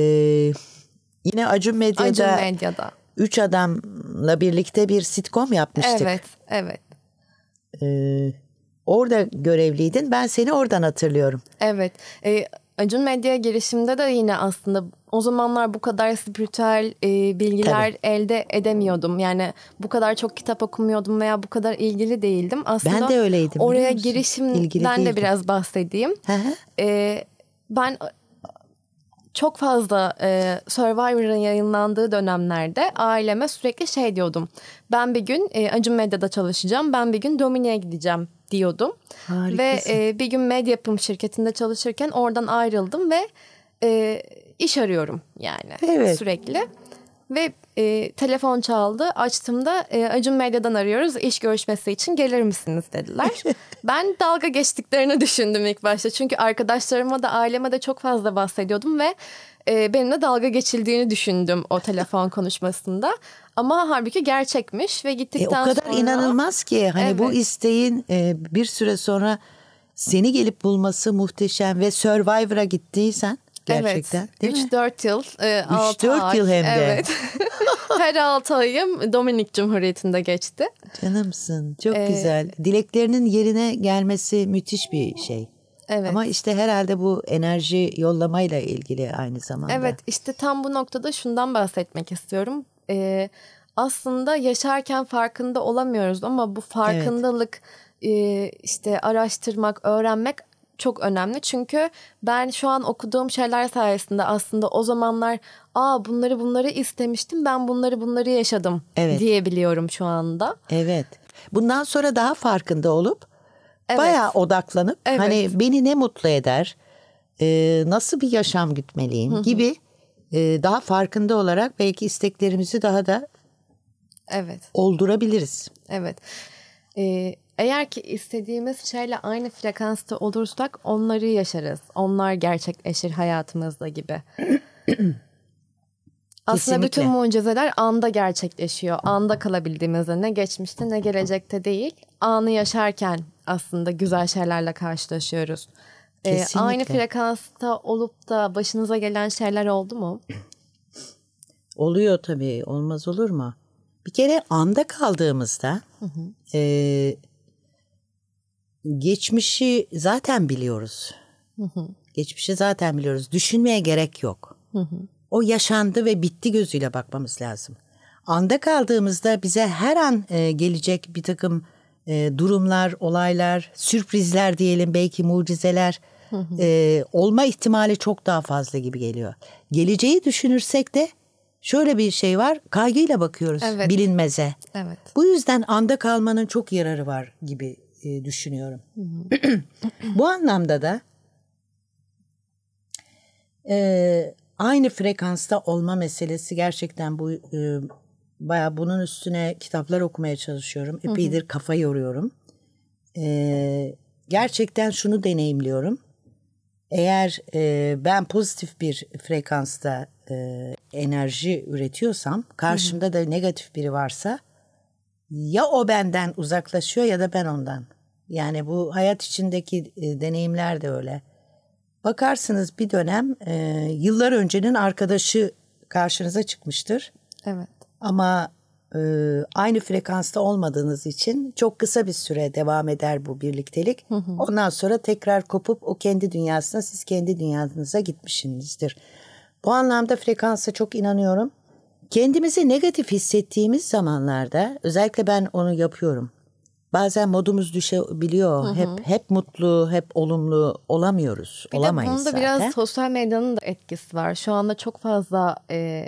yine 1.26 1.48
Acun 1.48 1.78
Medya'da 1.78 2.26
Acun 2.26 2.46
Medya'da. 2.46 2.92
üç 3.18 3.40
adamla 3.40 4.42
birlikte 4.42 4.90
bir 4.90 5.02
sitcom 5.02 5.54
yapmıştık. 5.54 6.02
Evet, 6.02 6.22
evet. 6.50 6.80
E, 7.82 7.88
orada 8.86 9.22
görevliydin. 9.32 10.12
Ben 10.12 10.28
seni 10.28 10.54
oradan 10.54 10.82
hatırlıyorum. 10.84 11.42
Evet. 11.60 11.92
Ee, 12.26 12.46
Acun 12.80 13.02
Medya 13.02 13.36
girişimde 13.36 13.98
de 13.98 14.04
yine 14.04 14.38
aslında 14.38 14.84
o 15.12 15.22
zamanlar 15.22 15.74
bu 15.74 15.80
kadar 15.80 16.16
spiritüel 16.16 16.94
e, 17.04 17.40
bilgiler 17.40 17.94
elde 18.04 18.46
edemiyordum. 18.50 19.20
Yani 19.20 19.54
bu 19.80 19.90
kadar 19.90 20.16
çok 20.16 20.38
kitap 20.38 20.64
okumuyordum 20.64 21.22
veya 21.22 21.44
bu 21.44 21.48
kadar 21.48 21.74
ilgili 21.74 22.22
değildim. 22.22 22.64
Aslında 22.66 23.02
Ben 23.02 23.10
de 23.10 23.20
öyleydim, 23.20 23.62
Oraya 23.62 23.92
girişimden 23.92 25.06
de 25.06 25.16
biraz 25.16 25.48
bahsedeyim. 25.48 26.14
Ee, 26.80 27.24
ben 27.70 27.98
çok 29.34 29.58
fazla 29.58 30.14
e, 30.22 30.60
Survivor'ın 30.68 31.36
yayınlandığı 31.36 32.12
dönemlerde 32.12 32.92
aileme 32.96 33.48
sürekli 33.48 33.88
şey 33.88 34.16
diyordum. 34.16 34.50
Ben 34.92 35.16
bir 35.16 35.22
gün 35.22 35.50
e, 35.52 35.72
Acun 35.72 35.94
Medya'da 35.94 36.28
çalışacağım. 36.28 36.94
Ben 36.94 37.14
bir 37.14 37.22
gün 37.22 37.40
Domine'ye 37.40 37.78
gideceğim 37.78 38.28
diyordum. 38.52 38.96
Ve 39.30 39.34
Harikasın. 39.34 39.90
e, 39.94 40.20
bir 40.20 40.26
gün 40.26 40.40
medya 40.42 40.72
yapım 40.72 41.00
şirketinde 41.00 41.52
çalışırken 41.52 42.10
oradan 42.10 42.48
ayrıldım 42.48 43.12
ve 43.12 43.28
e, 43.84 44.22
iş 44.60 44.78
arıyorum 44.78 45.22
yani 45.40 45.74
Evet. 45.88 46.18
sürekli. 46.20 46.68
Ve 47.32 47.52
e, 47.78 48.12
telefon 48.12 48.62
çaldı. 48.62 49.04
Açtığımda 49.10 49.82
e, 49.92 50.06
Acun 50.06 50.34
Medya'dan 50.34 50.74
arıyoruz. 50.74 51.16
İş 51.16 51.40
görüşmesi 51.40 51.92
için 51.92 52.16
gelir 52.16 52.42
misiniz 52.42 52.84
dediler. 52.94 53.44
ben 53.84 54.16
dalga 54.20 54.48
geçtiklerini 54.48 55.22
düşündüm 55.22 55.66
ilk 55.66 55.84
başta. 55.84 56.10
Çünkü 56.10 56.36
arkadaşlarıma 56.36 57.24
da 57.24 57.32
aileme 57.32 57.72
de 57.72 57.80
çok 57.80 58.00
fazla 58.00 58.36
bahsediyordum 58.36 59.00
ve 59.00 59.16
e, 59.68 59.94
benimle 59.94 60.22
dalga 60.22 60.48
geçildiğini 60.48 61.10
düşündüm 61.10 61.64
o 61.70 61.80
telefon 61.80 62.30
konuşmasında. 62.30 63.12
Ama 63.60 63.90
halbuki 63.90 64.24
gerçekmiş 64.24 65.06
ve 65.06 65.10
E, 65.10 65.14
gittikten 65.14 65.62
o 65.62 65.66
kadar 65.66 65.82
sonra... 65.86 65.98
inanılmaz 66.00 66.64
ki 66.64 66.90
hani 66.90 67.18
bu 67.18 67.26
Evet. 67.26 67.36
isteğin 67.36 68.06
e, 68.10 68.34
bir 68.38 68.66
süre 68.66 68.98
sonra 68.98 69.40
seni 69.96 70.32
gelip 70.32 70.64
bulması 70.64 71.14
muhteşem 71.14 71.80
ve 71.80 71.92
Survivor'a 71.92 72.64
gittiysen 72.64 73.38
gerçekten 73.66 74.20
evet, 74.20 74.42
değil 74.42 74.54
mi? 74.54 74.70
3-4 74.72 75.08
yıl, 75.08 75.24
e, 75.42 75.64
6 75.70 76.08
3-4 76.08 76.20
ay. 76.22 76.38
yıl 76.38 76.48
hem 76.48 76.66
de. 76.66 76.70
Evet. 76.70 77.12
Her 78.00 78.16
6 78.16 78.56
ayım 78.56 79.14
Dominik 79.14 79.54
Cumhuriyeti'nde 79.54 80.22
geçti. 80.22 80.66
Canımsın 81.02 81.78
çok 81.84 81.96
Ee, 81.96 82.08
güzel. 82.08 82.52
Dileklerinin 82.64 83.26
yerine 83.26 83.76
gelmesi 83.76 84.48
müthiş 84.48 84.92
bir 84.92 85.18
şey. 85.18 85.50
Evet. 85.90 86.10
Ama 86.10 86.26
işte 86.26 86.56
herhalde 86.56 87.00
bu 87.00 87.24
enerji 87.28 87.90
yollamayla 87.98 88.60
ilgili 88.60 89.12
aynı 89.12 89.40
zamanda. 89.40 89.74
Evet 89.74 89.96
işte 90.08 90.34
tam 90.34 90.64
bu 90.64 90.74
noktada 90.74 91.12
şundan 91.12 91.54
bahsetmek 91.54 92.12
istiyorum. 92.12 92.66
Ee, 92.90 93.30
aslında 93.76 94.36
yaşarken 94.36 95.06
farkında 95.06 95.64
olamıyoruz 95.64 96.24
ama 96.24 96.56
bu 96.56 96.62
farkındalık 96.62 97.62
e, 98.02 98.50
işte 98.50 99.00
araştırmak, 99.00 99.86
öğrenmek 99.86 100.36
çok 100.78 101.00
önemli. 101.00 101.42
Çünkü 101.42 101.90
ben 102.24 102.50
şu 102.50 102.68
an 102.70 102.84
okuduğum 102.84 103.32
şeyler 103.32 103.68
sayesinde 103.68 104.24
aslında 104.24 104.68
o 104.68 104.84
zamanlar 104.84 105.40
aa 105.76 106.06
bunları 106.06 106.40
bunları 106.40 106.70
istemiştim 106.70 107.46
ben 107.46 107.68
bunları 107.68 108.02
bunları 108.02 108.30
yaşadım 108.30 108.82
Evet. 108.96 109.20
diyebiliyorum 109.20 109.90
şu 109.90 110.06
anda. 110.06 110.56
Evet. 110.70 111.06
Bundan 111.54 111.84
sonra 111.84 112.16
daha 112.16 112.34
farkında 112.34 112.92
olup 112.92 113.26
Evet. 113.90 114.00
bayağı 114.00 114.32
odaklanıp 114.32 115.00
Evet. 115.06 115.20
hani 115.20 115.50
beni 115.60 115.84
ne 115.84 115.96
mutlu 115.96 116.30
eder, 116.30 116.78
e, 117.42 117.84
nasıl 117.88 118.22
bir 118.22 118.32
yaşam 118.32 118.74
gütmeliyim 118.74 119.42
gibi 119.44 119.68
e, 119.68 119.76
daha 120.34 120.80
farkında 120.80 121.36
olarak 121.38 121.80
belki 121.80 122.06
isteklerimizi 122.06 122.82
daha 122.82 123.06
da 123.06 123.28
Evet. 124.32 124.60
oldurabiliriz. 124.74 125.68
Evet. 125.90 126.18
Ee, 126.98 127.36
eğer 127.58 127.90
ki 127.90 128.02
istediğimiz 128.02 128.86
şeyle 128.86 129.18
aynı 129.18 129.50
frekansta 129.50 130.18
olursak 130.18 130.80
onları 130.84 131.26
yaşarız. 131.26 131.80
Onlar 131.96 132.34
gerçekleşir 132.34 133.12
hayatımızda 133.12 133.88
gibi. 133.88 134.22
Aslında 136.48 136.76
Kesinlikle. 136.76 136.88
bütün 137.02 137.08
mucizeler 137.12 137.74
anda 137.78 138.10
gerçekleşiyor. 138.10 139.00
Anda 139.04 139.40
kalabildiğimizde 139.40 140.22
ne 140.22 140.30
geçmişte 140.30 140.90
ne 140.90 141.00
gelecekte 141.00 141.64
değil. 141.64 141.96
Anı 142.22 142.52
yaşarken 142.52 143.20
aslında 143.48 143.92
güzel 143.92 144.28
şeylerle 144.28 144.74
karşılaşıyoruz. 144.74 145.70
Kesinlikle. 146.24 146.60
aynı 146.60 146.86
frekansta 146.86 147.78
olup 147.78 148.30
da 148.30 148.56
başınıza 148.56 148.98
gelen 148.98 149.30
şeyler 149.30 149.66
oldu 149.66 149.96
mu? 149.96 150.22
Oluyor 151.76 152.18
tabii 152.24 152.64
olmaz 152.66 153.08
olur 153.08 153.30
mu? 153.30 153.54
Bir 154.06 154.12
kere 154.12 154.42
anda 154.50 154.84
kaldığımızda 154.88 155.82
e, 156.54 157.16
geçmişi 158.98 159.88
zaten 159.94 160.50
biliyoruz. 160.50 161.16
Geçmişi 162.14 162.56
zaten 162.56 162.98
biliyoruz. 162.98 163.32
Düşünmeye 163.32 163.80
gerek 163.80 164.24
yok. 164.24 164.58
O 165.32 165.42
yaşandı 165.42 166.06
ve 166.06 166.22
bitti 166.22 166.52
gözüyle 166.52 166.94
bakmamız 166.94 167.42
lazım. 167.42 167.76
Anda 168.26 168.60
kaldığımızda 168.60 169.44
bize 169.44 169.68
her 169.68 169.98
an 169.98 170.26
e, 170.30 170.52
gelecek 170.52 171.10
bir 171.16 171.24
takım 171.24 171.64
e, 172.08 172.32
durumlar, 172.38 172.96
olaylar, 173.00 173.72
sürprizler 173.76 174.58
diyelim 174.58 174.94
belki 174.94 175.24
mucizeler 175.24 176.00
e, 176.60 177.04
olma 177.14 177.46
ihtimali 177.46 177.98
çok 177.98 178.26
daha 178.26 178.42
fazla 178.42 178.80
gibi 178.80 179.00
geliyor. 179.00 179.34
Geleceği 179.72 180.24
düşünürsek 180.24 180.96
de 180.96 181.10
şöyle 181.62 181.98
bir 181.98 182.12
şey 182.12 182.38
var 182.38 182.60
kaygıyla 182.70 183.20
bakıyoruz 183.20 183.64
Evet. 183.66 183.90
bilinmeze. 183.90 184.56
Evet. 184.76 184.98
Bu 185.16 185.26
yüzden 185.26 185.64
anda 185.68 185.96
kalmanın 185.96 186.46
çok 186.46 186.72
yararı 186.72 187.06
var 187.08 187.32
gibi 187.42 187.76
e, 188.04 188.26
düşünüyorum. 188.26 188.82
Bu 190.16 190.28
anlamda 190.28 190.82
da 190.82 191.02
e, 193.70 194.36
aynı 194.58 194.90
frekansta 194.90 195.60
olma 195.60 195.96
meselesi 195.96 196.56
gerçekten 196.56 197.20
bu 197.20 197.32
e, 197.32 197.80
baya 198.40 198.78
bunun 198.78 199.00
üstüne 199.00 199.56
kitaplar 199.60 200.02
okumaya 200.02 200.36
çalışıyorum. 200.36 201.00
Epeydir 201.04 201.48
kafa 201.48 201.76
yoruyorum. 201.76 202.32
E, 203.18 203.96
gerçekten 204.30 204.90
şunu 204.90 205.24
deneyimliyorum. 205.24 205.98
Eğer 206.92 207.40
e, 207.54 207.96
ben 208.06 208.26
pozitif 208.26 208.82
bir 208.82 209.06
frekansta 209.24 210.08
e, 210.30 210.76
enerji 210.94 211.66
üretiyorsam 211.68 212.44
karşımda 212.58 213.14
da 213.14 213.20
negatif 213.20 213.76
biri 213.76 213.92
varsa 213.94 214.40
ya 215.30 215.66
o 215.66 215.88
benden 215.88 216.34
uzaklaşıyor 216.38 217.08
ya 217.08 217.20
da 217.20 217.34
ben 217.34 217.46
ondan. 217.46 217.86
Yani 218.30 218.68
bu 218.68 218.96
hayat 218.96 219.24
içindeki 219.24 219.92
e, 219.98 220.22
deneyimler 220.22 220.82
de 220.82 220.90
öyle. 220.90 221.22
Bakarsınız 222.04 222.80
bir 222.80 222.90
dönem 222.90 223.36
e, 223.46 223.54
yıllar 223.92 224.32
öncenin 224.32 224.74
arkadaşı 224.74 225.52
karşınıza 225.90 226.44
çıkmıştır. 226.44 227.12
Evet. 227.46 227.79
Ama 228.02 228.52
e, 228.96 229.00
aynı 229.56 229.80
frekansta 229.80 230.40
olmadığınız 230.42 231.06
için 231.06 231.54
çok 231.56 231.80
kısa 231.80 232.08
bir 232.08 232.14
süre 232.14 232.54
devam 232.54 232.90
eder 232.90 233.26
bu 233.26 233.42
birliktelik. 233.42 234.06
Ondan 234.40 234.70
sonra 234.70 234.98
tekrar 234.98 235.44
kopup 235.44 235.84
o 235.88 235.96
kendi 235.96 236.32
dünyasına 236.32 236.82
siz 236.82 237.04
kendi 237.04 237.40
dünyanıza 237.40 238.00
gitmişsinizdir. 238.00 238.98
Bu 239.66 239.74
anlamda 239.74 240.16
frekansa 240.16 240.72
çok 240.72 240.96
inanıyorum. 240.96 241.52
Kendimizi 242.10 242.70
negatif 242.70 243.12
hissettiğimiz 243.12 243.86
zamanlarda 243.86 244.80
özellikle 244.84 245.28
ben 245.28 245.48
onu 245.54 245.74
yapıyorum. 245.74 246.32
Bazen 246.94 247.30
modumuz 247.30 247.74
düşebiliyor. 247.74 248.76
Hep 248.76 248.90
hep 249.04 249.30
mutlu, 249.30 249.90
hep 249.92 250.06
olumlu 250.16 250.82
olamıyoruz. 250.88 251.66
Bir 251.74 251.78
Olamayız 251.78 252.12
de 252.12 252.18
bunda 252.18 252.24
zaten. 252.24 252.42
biraz 252.42 252.74
sosyal 252.74 253.12
medyanın 253.12 253.58
da 253.58 253.62
etkisi 253.62 254.16
var. 254.16 254.36
Şu 254.36 254.54
anda 254.54 254.78
çok 254.78 254.98
fazla 254.98 255.56
e, 255.72 256.06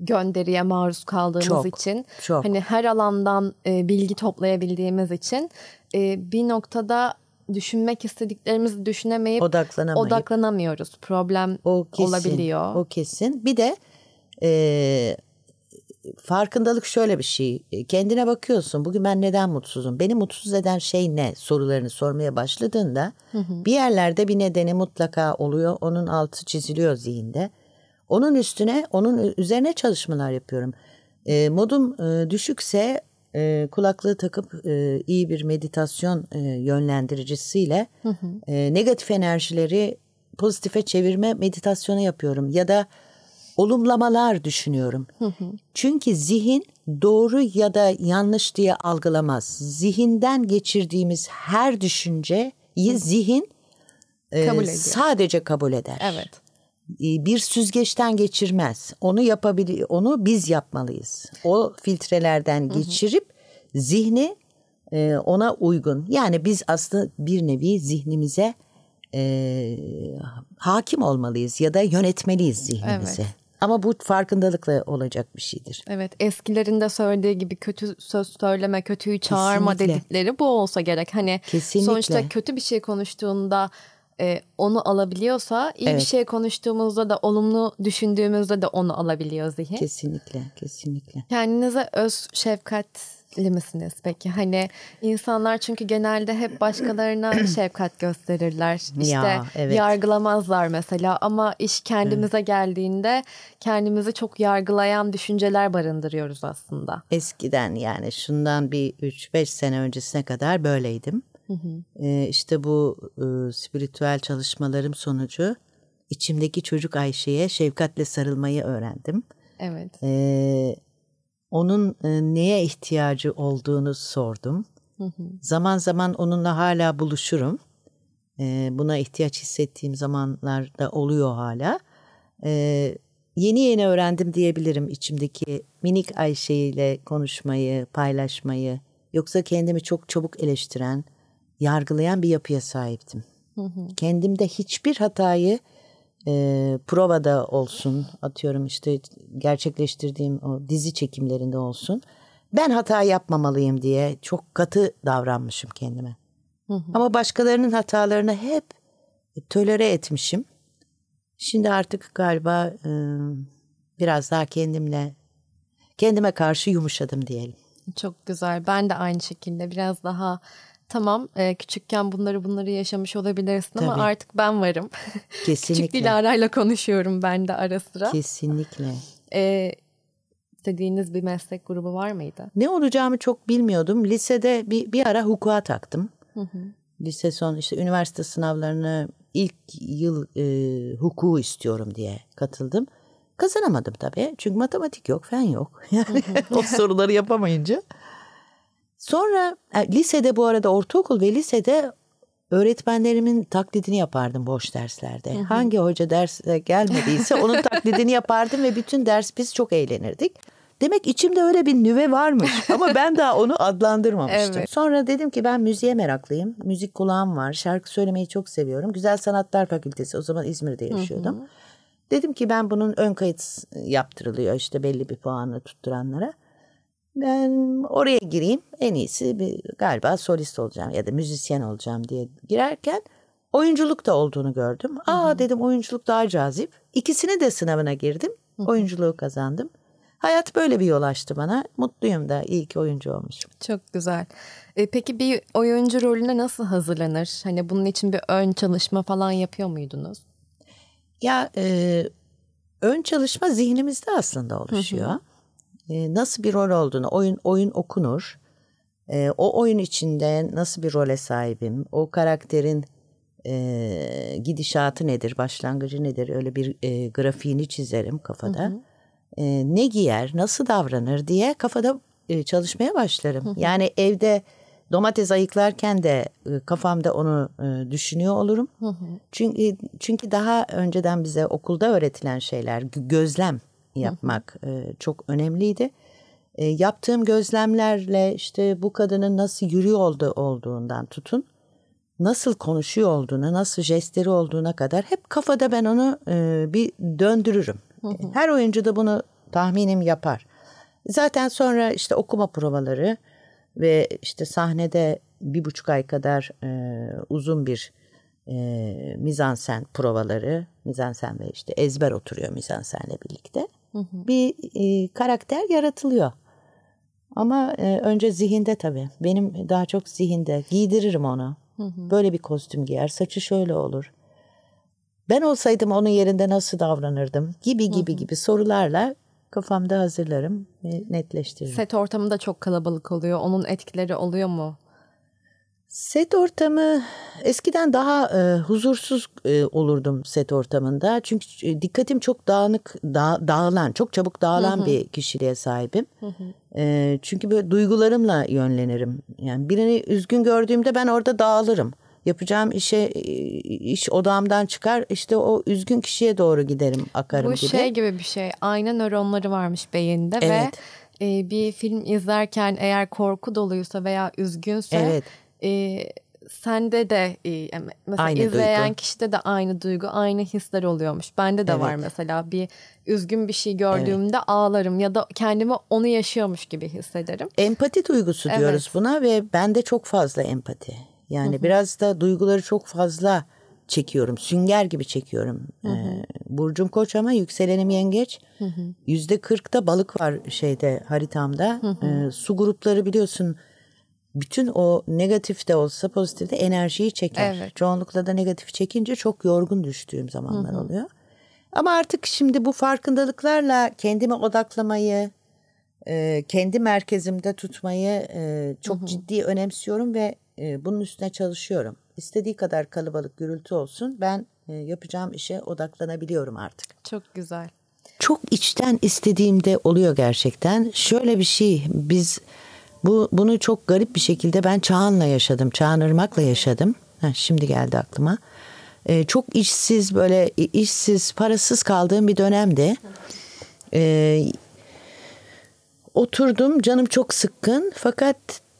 gönderiye 0.00 0.62
maruz 0.62 1.04
kaldığımız 1.04 1.46
Çok, 1.46 1.66
için 1.66 2.06
çok. 2.22 2.44
hani 2.44 2.60
her 2.60 2.84
alandan 2.84 3.54
e, 3.66 3.88
bilgi 3.88 4.14
toplayabildiğimiz 4.14 5.10
için 5.10 5.50
e, 5.94 6.32
bir 6.32 6.48
noktada 6.48 7.14
düşünmek 7.54 8.04
istediklerimizi 8.04 8.86
düşünemeyip 8.86 9.42
Odaklanamayıp. 9.42 10.06
odaklanamıyoruz. 10.12 10.92
Problem 11.02 11.58
O 11.64 11.86
kesin. 11.92 12.08
olabiliyor. 12.08 12.74
O 12.74 12.84
kesin. 12.84 13.44
Bir 13.44 13.56
de 13.56 13.76
e, 14.42 15.16
farkındalık 16.18 16.84
şöyle 16.86 17.18
bir 17.18 17.24
şey. 17.24 17.62
E, 17.72 17.84
Kendine 17.84 18.26
bakıyorsun. 18.26 18.84
Bugün 18.84 19.04
ben 19.04 19.20
neden 19.22 19.50
mutsuzum? 19.50 20.00
Beni 20.00 20.14
mutsuz 20.14 20.54
eden 20.54 20.78
şey 20.78 21.16
ne? 21.16 21.34
Sorularını 21.34 21.90
sormaya 21.90 22.36
başladığında 22.36 23.12
bir 23.34 23.72
yerlerde 23.72 24.28
bir 24.28 24.38
nedeni 24.38 24.74
mutlaka 24.74 25.34
oluyor. 25.34 25.76
Onun 25.80 26.06
altı 26.06 26.44
çiziliyor 26.44 26.94
zihinde. 26.94 27.50
Onun 28.10 28.34
üstüne, 28.34 28.86
onun 28.92 29.34
üzerine 29.36 29.72
çalışmalar 29.72 30.30
yapıyorum. 30.30 30.72
E, 31.26 31.48
modum 31.48 32.00
e, 32.02 32.30
düşükse 32.30 33.00
e, 33.34 33.68
kulaklığı 33.72 34.16
takıp 34.16 34.66
e, 34.66 35.02
iyi 35.06 35.28
bir 35.28 35.42
meditasyon 35.42 36.24
e, 36.32 36.38
yönlendiricisiyle 36.38 37.86
e, 38.46 38.74
negatif 38.74 39.10
enerjileri 39.10 39.98
pozitife 40.38 40.82
çevirme 40.82 41.34
meditasyonu 41.34 42.00
yapıyorum. 42.00 42.50
Ya 42.50 42.68
da 42.68 42.86
olumlamalar 43.56 44.44
düşünüyorum. 44.44 45.06
Çünkü 45.74 46.14
zihin 46.16 46.64
doğru 47.02 47.40
ya 47.54 47.74
da 47.74 47.94
yanlış 47.98 48.56
diye 48.56 48.74
algılamaz. 48.74 49.44
Zihinden 49.60 50.42
geçirdiğimiz 50.46 51.28
her 51.28 51.80
düşünceyi 51.80 52.52
zihin 52.94 53.48
e, 54.32 54.46
Kabul 54.46 54.62
ediyor. 54.62 54.76
sadece 54.76 55.44
kabul 55.44 55.72
eder. 55.72 55.98
Evet. 56.00 56.49
E, 56.94 57.24
bir 57.24 57.38
süzgeçten 57.38 58.16
geçirmez. 58.16 58.92
Onu 59.00 59.20
yapabili 59.20 59.84
onu 59.84 60.24
biz 60.24 60.48
yapmalıyız. 60.48 61.26
O 61.44 61.72
filtrelerden 61.82 62.68
geçirip 62.68 63.24
zihni 63.74 64.36
e, 64.92 65.16
ona 65.16 65.54
uygun. 65.54 66.06
Yani 66.08 66.44
biz 66.44 66.62
aslında 66.68 67.08
bir 67.18 67.46
nevi 67.46 67.80
zihnimize 67.80 68.54
e, 69.14 69.76
hakim 70.56 71.02
olmalıyız 71.02 71.60
ya 71.60 71.74
da 71.74 71.80
yönetmeliyiz 71.80 72.58
zihnimizi. 72.58 73.22
Evet. 73.22 73.34
Ama 73.60 73.82
bu 73.82 73.94
farkındalıkla 73.98 74.82
olacak 74.86 75.36
bir 75.36 75.42
şeydir. 75.42 75.84
Evet 75.88 76.12
eskilerin 76.20 76.80
de 76.80 76.88
söylediği 76.88 77.38
gibi 77.38 77.56
kötü 77.56 77.94
söz 77.98 78.36
söyleme, 78.40 78.82
kötüyü 78.82 79.18
çağırma 79.18 79.72
Kesinlikle. 79.72 79.94
dedikleri 79.94 80.38
bu 80.38 80.44
olsa 80.44 80.80
gerek. 80.80 81.14
Hani 81.14 81.40
Kesinlikle. 81.46 81.92
sonuçta 81.92 82.28
kötü 82.28 82.56
bir 82.56 82.60
şey 82.60 82.80
konuştuğunda 82.80 83.70
e, 84.20 84.42
onu 84.58 84.88
alabiliyorsa 84.88 85.72
iyi 85.76 85.86
bir 85.86 85.90
Evet. 85.90 86.02
şey 86.02 86.24
konuştuğumuzda 86.24 87.10
da 87.10 87.18
olumlu 87.22 87.72
düşündüğümüzde 87.84 88.62
de 88.62 88.66
onu 88.66 89.00
alabiliyor 89.00 89.52
zihin. 89.52 89.76
Kesinlikle, 89.76 90.42
kesinlikle. 90.56 91.24
Kendinize 91.28 91.88
öz 91.92 92.28
şefkatli 92.32 93.50
misiniz 93.50 93.92
peki? 94.02 94.30
Hani 94.30 94.68
insanlar 95.02 95.58
çünkü 95.58 95.84
genelde 95.84 96.34
hep 96.38 96.60
başkalarına 96.60 97.46
şefkat 97.54 97.98
gösterirler. 97.98 98.74
İşte 99.00 99.10
Ya, 99.14 99.44
evet. 99.56 99.76
yargılamazlar 99.76 100.68
mesela 100.68 101.18
ama 101.20 101.54
iş 101.58 101.80
kendimize 101.80 102.40
geldiğinde 102.40 103.22
kendimizi 103.60 104.12
çok 104.12 104.40
yargılayan 104.40 105.12
düşünceler 105.12 105.72
barındırıyoruz 105.72 106.44
aslında. 106.44 107.02
Eskiden 107.10 107.74
yani 107.74 108.12
şundan 108.12 108.72
bir 108.72 108.92
3-5 108.92 109.46
sene 109.46 109.80
öncesine 109.80 110.22
kadar 110.22 110.64
böyleydim. 110.64 111.22
Ee, 112.00 112.26
işte 112.28 112.64
bu 112.64 112.98
e, 113.18 113.52
spiritüel 113.52 114.18
çalışmalarım 114.18 114.94
sonucu 114.94 115.56
içimdeki 116.10 116.62
çocuk 116.62 116.96
Ayşe'ye 116.96 117.48
şefkatle 117.48 118.04
sarılmayı 118.04 118.62
öğrendim. 118.62 119.22
Evet. 119.58 120.02
Ee, 120.02 120.76
onun 121.50 121.96
e, 122.04 122.08
neye 122.08 122.64
ihtiyacı 122.64 123.32
olduğunu 123.32 123.94
sordum. 123.94 124.64
Zaman 125.42 125.78
zaman 125.78 126.14
onunla 126.14 126.56
hala 126.56 126.98
buluşurum. 126.98 127.58
Ee, 128.40 128.68
buna 128.72 128.98
ihtiyaç 128.98 129.42
hissettiğim 129.42 129.94
zamanlarda 129.94 130.90
oluyor 130.90 131.34
hala. 131.34 131.80
Ee, 132.44 132.98
yeni 133.36 133.60
yeni 133.60 133.86
öğrendim 133.86 134.34
diyebilirim 134.34 134.88
içimdeki 134.88 135.62
minik 135.82 136.18
Ayşe 136.18 136.54
ile 136.54 136.98
konuşmayı, 137.04 137.86
paylaşmayı. 137.86 138.80
Yoksa 139.12 139.42
kendimi 139.42 139.80
çok 139.80 140.08
çabuk 140.08 140.42
eleştiren, 140.42 141.04
yargılayan 141.60 142.22
bir 142.22 142.28
yapıya 142.28 142.60
sahiptim. 142.60 143.24
Kendimde 143.96 144.48
hiçbir 144.48 144.96
hatayı 144.96 145.58
e, 146.26 146.32
provada 146.86 147.46
olsun, 147.46 148.06
atıyorum 148.22 148.66
işte 148.66 149.00
gerçekleştirdiğim 149.38 150.38
o 150.42 150.68
dizi 150.68 150.94
çekimlerinde 150.94 151.58
olsun. 151.58 152.02
Ben 152.52 152.70
hata 152.70 153.02
yapmamalıyım 153.02 153.82
diye 153.82 154.16
çok 154.22 154.54
katı 154.54 154.94
davranmışım 155.06 155.70
kendime. 155.70 156.16
Ama 156.94 157.14
başkalarının 157.14 157.70
hatalarını 157.70 158.34
hep 158.36 158.64
tölere 159.50 159.88
etmişim. 159.92 160.44
Şimdi 161.38 161.70
artık 161.70 162.10
galiba 162.14 162.66
e, 162.66 162.90
biraz 163.98 164.30
daha 164.30 164.46
kendimle 164.46 165.14
kendime 165.98 166.30
karşı 166.30 166.70
yumuşadım 166.70 167.26
diyelim. 167.26 167.56
Çok 167.96 168.26
güzel. 168.26 168.66
Ben 168.66 168.90
de 168.90 168.94
aynı 168.94 169.20
şekilde 169.20 169.70
biraz 169.70 170.02
daha 170.02 170.40
tamam 170.90 171.28
e, 171.36 171.54
küçükken 171.54 172.12
bunları 172.12 172.44
bunları 172.44 172.70
yaşamış 172.70 173.16
olabilirsin 173.16 173.78
ama 173.78 173.92
Tabii. 173.92 174.02
artık 174.02 174.36
ben 174.36 174.60
varım. 174.60 174.90
Küçük 175.28 175.46
Kesinlikle. 175.46 176.00
Dilara'yla 176.00 176.50
konuşuyorum 176.50 177.22
ben 177.22 177.48
de 177.48 177.54
ara 177.54 177.80
sıra. 177.80 178.10
Kesinlikle. 178.10 178.94
E, 179.34 179.72
istediğiniz 180.56 181.14
bir 181.14 181.22
meslek 181.22 181.66
grubu 181.66 181.94
var 181.94 182.12
mıydı? 182.12 182.50
Ne 182.56 182.68
olacağımı 182.68 183.18
çok 183.18 183.48
bilmiyordum. 183.48 184.04
Lisede 184.04 184.64
bir, 184.66 184.92
bir 184.92 185.06
ara 185.06 185.22
hukuka 185.22 185.60
taktım. 185.60 186.08
Lise 187.00 187.30
son 187.30 187.56
işte 187.56 187.76
üniversite 187.76 188.24
sınavlarını 188.24 189.08
ilk 189.34 189.54
yıl 189.80 190.26
e, 190.36 190.96
hukuku 190.96 191.38
istiyorum 191.38 191.94
diye 191.94 192.20
katıldım. 192.36 192.86
Kazanamadım 193.36 193.94
tabii. 193.98 194.34
Çünkü 194.38 194.58
matematik 194.58 195.08
yok, 195.08 195.24
fen 195.24 195.40
yok. 195.40 195.82
Yani 195.90 196.22
o 196.50 196.62
soruları 196.62 197.12
yapamayınca. 197.12 197.82
Sonra 199.10 199.56
e, 199.74 199.92
lisede 199.92 200.36
bu 200.36 200.44
arada 200.44 200.68
ortaokul 200.68 201.20
ve 201.20 201.34
lisede 201.34 201.92
öğretmenlerimin 202.50 203.44
taklidini 203.44 203.96
yapardım 203.96 204.46
boş 204.46 204.74
derslerde. 204.74 205.42
Hangi 205.42 205.78
hoca 205.78 206.10
derse 206.10 206.58
gelmediyse 206.58 207.34
onun 207.34 207.62
taklidini 207.62 208.10
yapardım 208.10 208.62
ve 208.62 208.76
bütün 208.76 209.06
ders 209.06 209.30
biz 209.38 209.54
çok 209.54 209.72
eğlenirdik. 209.72 210.36
Demek 210.80 211.06
içimde 211.06 211.42
öyle 211.42 211.66
bir 211.66 211.74
nüve 211.74 212.10
varmış 212.10 212.70
ama 212.70 212.94
ben 212.94 213.16
daha 213.16 213.36
onu 213.36 213.62
adlandırmamıştım. 213.62 214.56
Evet. 214.58 214.70
Sonra 214.70 215.06
dedim 215.06 215.30
ki 215.30 215.44
ben 215.44 215.60
müziğe 215.60 215.94
meraklıyım. 215.94 216.54
Müzik 216.64 216.94
kulağım 216.94 217.36
var. 217.36 217.52
Şarkı 217.52 217.90
söylemeyi 217.90 218.28
çok 218.28 218.48
seviyorum. 218.48 218.92
Güzel 218.92 219.16
Sanatlar 219.16 219.66
Fakültesi 219.66 220.18
o 220.18 220.22
zaman 220.22 220.46
İzmir'de 220.46 220.84
yaşıyordum. 220.84 221.36
Dedim 222.10 222.32
ki 222.32 222.48
ben 222.48 222.70
bunun 222.70 222.94
ön 222.96 223.14
kayıt 223.14 223.64
yaptırılıyor 223.84 224.54
işte 224.54 224.82
belli 224.82 225.08
bir 225.08 225.16
puanla 225.16 225.60
tutturanlara. 225.60 226.32
Ben 227.16 227.82
oraya 227.88 228.18
gireyim 228.18 228.60
en 228.80 228.94
iyisi 228.94 229.38
bir, 229.38 229.60
galiba 229.78 230.16
solist 230.16 230.58
olacağım 230.58 230.90
ya 230.90 231.06
da 231.06 231.10
müzisyen 231.12 231.60
olacağım 231.60 232.08
diye 232.08 232.28
girerken 232.48 233.02
oyunculuk 233.52 234.06
da 234.06 234.16
olduğunu 234.16 234.54
gördüm. 234.54 234.98
Aa 235.06 235.38
dedim 235.38 235.60
oyunculuk 235.60 236.06
daha 236.06 236.28
cazip. 236.28 236.72
İkisini 236.94 237.40
de 237.40 237.50
sınavına 237.50 237.92
girdim. 237.92 238.32
Oyunculuğu 238.58 239.16
kazandım. 239.16 239.70
Hayat 240.18 240.56
böyle 240.56 240.80
bir 240.80 240.86
yol 240.86 241.02
açtı 241.02 241.36
bana. 241.36 241.64
Mutluyum 241.76 242.28
da 242.28 242.42
iyi 242.42 242.66
ki 242.66 242.78
oyuncu 242.78 243.12
olmuşum. 243.12 243.50
Çok 243.60 243.92
güzel. 243.92 244.26
E, 244.76 244.86
peki 244.86 245.18
bir 245.18 245.40
oyuncu 245.54 246.02
rolüne 246.02 246.36
nasıl 246.36 246.64
hazırlanır? 246.64 247.40
Hani 247.44 247.70
bunun 247.70 247.84
için 247.84 248.12
bir 248.12 248.20
ön 248.28 248.52
çalışma 248.52 249.02
falan 249.02 249.30
yapıyor 249.30 249.68
muydunuz? 249.68 250.18
Ya 251.22 251.50
e, 251.56 252.04
ön 252.82 253.02
çalışma 253.02 253.48
zihnimizde 253.48 254.10
aslında 254.18 254.60
oluşuyor. 254.60 255.14
E, 255.90 256.14
nasıl 256.14 256.42
bir 256.42 256.52
rol 256.52 256.70
olduğunu, 256.70 257.08
oyun 257.10 257.38
oyun 257.44 257.70
okunur. 257.74 258.38
E, 259.08 259.30
o 259.38 259.60
oyun 259.60 259.78
içinde 259.78 260.50
nasıl 260.52 260.82
bir 260.82 260.94
role 260.94 261.16
sahibim, 261.16 261.84
o 261.92 262.10
karakterin 262.10 262.84
e, 263.46 264.36
gidişatı 264.42 265.06
nedir, 265.06 265.34
başlangıcı 265.38 266.04
nedir, 266.04 266.28
öyle 266.28 266.56
bir 266.56 266.76
e, 266.82 267.08
grafiğini 267.08 267.68
çizerim 267.68 268.18
kafada. 268.18 268.72
e, 269.36 269.44
ne 269.74 269.86
giyer, 269.86 270.30
nasıl 270.34 270.66
davranır 270.66 271.26
diye 271.26 271.54
kafada 271.54 272.00
e, 272.28 272.42
çalışmaya 272.42 272.94
başlarım. 272.94 273.54
Yani 273.56 273.90
evde 273.96 274.42
domates 274.92 275.30
ayıklarken 275.30 276.02
de 276.02 276.24
e, 276.46 276.60
kafamda 276.66 277.14
onu 277.14 277.48
e, 277.62 277.90
düşünüyor 277.90 278.34
olurum. 278.34 278.68
Çünkü 279.32 279.76
çünkü 280.00 280.30
daha 280.30 280.66
önceden 280.72 281.24
bize 281.24 281.46
okulda 281.46 281.92
öğretilen 281.92 282.38
şeyler 282.38 282.82
gözlem 282.96 283.60
yapmak 284.00 284.56
e, 284.66 284.92
çok 284.98 285.24
önemliydi. 285.28 285.90
E, 286.54 286.66
yaptığım 286.66 287.24
gözlemlerle 287.24 288.34
işte 288.34 288.82
bu 288.82 288.92
kadının 288.92 289.36
nasıl 289.36 289.66
yürüyor 289.66 289.98
oldu, 289.98 290.32
olduğundan 290.36 291.06
tutun 291.06 291.44
nasıl 292.20 292.54
konuşuyor 292.54 293.08
olduğuna, 293.08 293.52
nasıl 293.52 293.82
jestleri 293.82 294.30
olduğuna 294.30 294.72
kadar 294.76 295.04
hep 295.04 295.30
kafada 295.30 295.72
ben 295.72 295.84
onu 295.84 296.18
e, 296.28 296.64
bir 296.68 296.92
döndürürüm. 297.18 297.78
Her 298.32 298.48
oyuncu 298.48 298.84
da 298.84 298.96
bunu 298.96 299.22
tahminim 299.52 300.02
yapar. 300.02 300.46
Zaten 301.06 301.48
sonra 301.48 301.92
işte 301.92 302.14
okuma 302.14 302.46
provaları 302.46 303.16
ve 303.76 304.08
işte 304.22 304.44
sahnede 304.44 305.18
bir 305.40 305.64
buçuk 305.64 305.88
ay 305.88 306.06
kadar 306.06 306.50
e, 306.64 306.68
uzun 307.28 307.66
bir 307.66 307.92
e, 308.48 308.54
mizansen 309.18 309.86
provaları, 309.94 310.66
mizansen 310.84 311.38
ve 311.40 311.50
işte 311.50 311.72
ezber 311.76 312.10
oturuyor 312.10 312.52
mizansenle 312.52 313.18
birlikte. 313.24 313.68
Hı 313.92 313.98
hı. 313.98 314.06
Bir 314.12 314.54
e, 314.74 315.08
karakter 315.08 315.68
yaratılıyor. 315.70 316.32
Ama 317.36 317.74
e, 317.78 317.98
önce 317.98 318.32
zihinde 318.32 318.74
tabii. 318.74 319.08
Benim 319.20 319.68
daha 319.68 319.86
çok 319.86 320.08
zihinde. 320.08 320.64
Giydiririm 320.70 321.24
onu. 321.24 321.56
Hı 321.76 321.82
hı. 321.82 322.10
Böyle 322.10 322.32
bir 322.32 322.38
kostüm 322.38 322.84
giyer. 322.84 323.08
Saçı 323.08 323.40
şöyle 323.40 323.74
olur. 323.74 324.12
Ben 325.28 325.42
olsaydım 325.42 325.92
onun 325.92 326.08
yerinde 326.08 326.48
nasıl 326.48 326.78
davranırdım? 326.78 327.54
Gibi 327.62 327.90
gibi 327.90 328.12
hı 328.12 328.14
hı. 328.14 328.18
gibi 328.18 328.36
sorularla 328.36 329.14
kafamda 329.50 329.98
hazırlarım 329.98 330.66
ve 330.84 331.02
netleştiririm. 331.10 331.76
Set 331.76 331.94
ortamında 331.94 332.38
çok 332.38 332.60
kalabalık 332.60 333.12
oluyor. 333.12 333.40
Onun 333.40 333.64
etkileri 333.64 334.16
oluyor 334.16 334.48
mu? 334.48 334.76
Set 335.90 336.34
ortamı 336.34 337.02
eskiden 337.44 337.92
daha 337.92 338.26
e, 338.26 338.58
huzursuz 338.58 339.26
e, 339.44 339.64
olurdum 339.64 340.24
set 340.24 340.52
ortamında. 340.52 341.20
Çünkü 341.22 341.46
e, 341.62 341.82
dikkatim 341.82 342.20
çok 342.20 342.48
dağınık, 342.48 342.94
dağ, 343.04 343.38
dağılan, 343.48 343.92
çok 343.92 344.12
çabuk 344.12 344.42
dağılan 344.42 344.78
hı 344.78 344.82
hı. 344.82 344.86
bir 344.86 345.08
kişiliğe 345.08 345.54
sahibim. 345.54 346.06
Hı 346.20 346.26
hı. 346.26 346.32
E, 346.76 347.18
çünkü 347.22 347.50
böyle 347.50 347.70
duygularımla 347.70 348.44
yönlenirim. 348.48 349.22
Yani 349.38 349.68
birini 349.68 350.02
üzgün 350.06 350.44
gördüğümde 350.44 350.94
ben 350.94 351.06
orada 351.06 351.38
dağılırım. 351.38 351.92
Yapacağım 352.26 352.70
işe 352.72 353.08
iş 353.08 354.10
odamdan 354.10 354.66
çıkar 354.66 355.04
işte 355.08 355.36
o 355.36 355.62
üzgün 355.66 356.00
kişiye 356.00 356.38
doğru 356.38 356.62
giderim 356.62 357.06
akarım 357.14 357.52
Bu 357.52 357.54
gibi. 357.54 357.66
Bu 357.66 357.68
şey 357.68 357.90
gibi 357.90 358.18
bir 358.18 358.24
şey. 358.24 358.50
Aynı 358.60 358.98
nöronları 358.98 359.50
varmış 359.50 359.88
beyinde 359.92 360.38
evet. 360.42 360.78
ve 361.20 361.38
e, 361.38 361.50
bir 361.50 361.72
film 361.72 362.04
izlerken 362.06 362.76
eğer 362.80 363.10
korku 363.10 363.54
doluysa 363.54 364.04
veya 364.04 364.32
üzgünse 364.38 364.96
evet 364.96 365.24
e, 365.62 366.02
sende 366.50 367.10
de 367.10 367.36
e, 367.46 367.68
mesela 368.06 368.26
aynı 368.26 368.38
izleyen 368.38 368.84
duygu. 368.84 368.94
kişide 368.94 369.32
de 369.32 369.38
aynı 369.38 369.82
duygu, 369.82 370.06
aynı 370.10 370.42
hisler 370.42 370.82
oluyormuş. 370.82 371.38
Bende 371.38 371.66
de 371.66 371.72
evet. 371.72 371.80
var 371.80 371.96
mesela 371.96 372.50
bir 372.50 372.68
üzgün 373.06 373.48
bir 373.48 373.52
şey 373.52 373.76
gördüğümde 373.76 374.36
evet. 374.36 374.44
ağlarım 374.46 375.00
ya 375.00 375.14
da 375.14 375.26
kendimi 375.34 375.74
onu 375.90 376.06
yaşıyormuş 376.06 376.66
gibi 376.66 376.88
hissederim. 376.88 377.48
Empati 377.58 378.08
duygusu 378.08 378.48
evet. 378.48 378.58
diyoruz 378.58 378.90
buna 378.94 379.22
ve 379.22 379.52
bende 379.52 379.82
çok 379.82 380.04
fazla 380.04 380.42
empati. 380.42 380.96
Yani 381.30 381.54
Hı-hı. 381.54 381.62
biraz 381.62 382.00
da 382.00 382.20
duyguları 382.20 382.62
çok 382.62 382.86
fazla 382.86 383.44
çekiyorum. 383.88 384.38
Sünger 384.38 384.84
gibi 384.84 385.04
çekiyorum. 385.04 385.68
Ee, 385.84 385.88
Burcum 386.48 386.88
koç 386.88 387.16
ama 387.16 387.32
yükselenim 387.32 387.90
yengeç. 387.90 388.40
Yüzde 389.06 389.40
kırkta 389.40 389.86
balık 389.86 390.20
var 390.20 390.34
şeyde 390.48 391.04
haritamda. 391.08 391.80
Ee, 392.02 392.30
su 392.30 392.56
grupları 392.56 393.06
biliyorsun 393.06 393.56
bütün 394.34 394.70
o 394.74 395.02
negatif 395.08 395.68
de 395.68 395.76
olsa 395.76 396.08
pozitif 396.08 396.50
de 396.50 396.56
enerjiyi 396.56 397.12
çeker. 397.12 397.54
Evet. 397.54 397.76
Çoğunlukla 397.76 398.26
da 398.26 398.32
negatif 398.32 398.74
çekince 398.74 399.16
çok 399.16 399.44
yorgun 399.44 399.84
düştüğüm 399.84 400.30
zamanlar 400.30 400.74
Hı-hı. 400.74 400.80
oluyor. 400.80 401.04
Ama 401.72 401.90
artık 401.90 402.26
şimdi 402.26 402.64
bu 402.64 402.72
farkındalıklarla 402.72 403.90
kendime 403.98 404.34
odaklamayı, 404.34 405.30
e, 406.06 406.44
kendi 406.48 406.80
merkezimde 406.80 407.52
tutmayı 407.52 408.26
e, 408.34 408.74
çok 408.80 408.98
Hı-hı. 408.98 409.06
ciddi 409.06 409.44
önemsiyorum 409.44 410.14
ve 410.14 410.34
e, 410.58 410.84
bunun 410.84 411.00
üstüne 411.00 411.30
çalışıyorum. 411.30 411.96
İstediği 412.16 412.56
kadar 412.56 412.90
kalabalık 412.90 413.36
gürültü 413.36 413.74
olsun 413.74 414.16
ben 414.20 414.46
yapacağım 414.68 415.32
işe 415.32 415.62
odaklanabiliyorum 415.62 416.56
artık. 416.56 417.04
Çok 417.04 417.34
güzel. 417.34 417.68
Çok 418.18 418.40
içten 418.50 418.98
istediğimde 419.02 419.78
oluyor 419.84 420.16
gerçekten. 420.16 420.90
Şöyle 420.94 421.38
bir 421.38 421.44
şey 421.44 421.86
biz 421.88 422.38
bu 423.04 423.28
bunu 423.32 423.58
çok 423.58 423.86
garip 423.86 424.14
bir 424.14 424.20
şekilde 424.20 424.64
ben 424.64 424.78
Çağan'la 424.78 425.24
yaşadım. 425.24 425.70
Çağan 425.70 426.00
Irmak'la 426.00 426.42
yaşadım. 426.42 426.94
Heh, 427.20 427.34
şimdi 427.34 427.66
geldi 427.66 427.98
aklıma. 427.98 428.38
Ee, 429.06 429.24
çok 429.24 429.56
işsiz 429.56 430.14
böyle 430.14 430.50
işsiz, 430.56 431.32
parasız 431.32 431.82
kaldığım 431.82 432.28
bir 432.28 432.36
dönemde. 432.36 432.96
Ee, 433.94 434.44
oturdum 436.14 436.80
canım 436.80 437.06
çok 437.06 437.34
sıkkın 437.34 437.92
fakat 437.94 438.36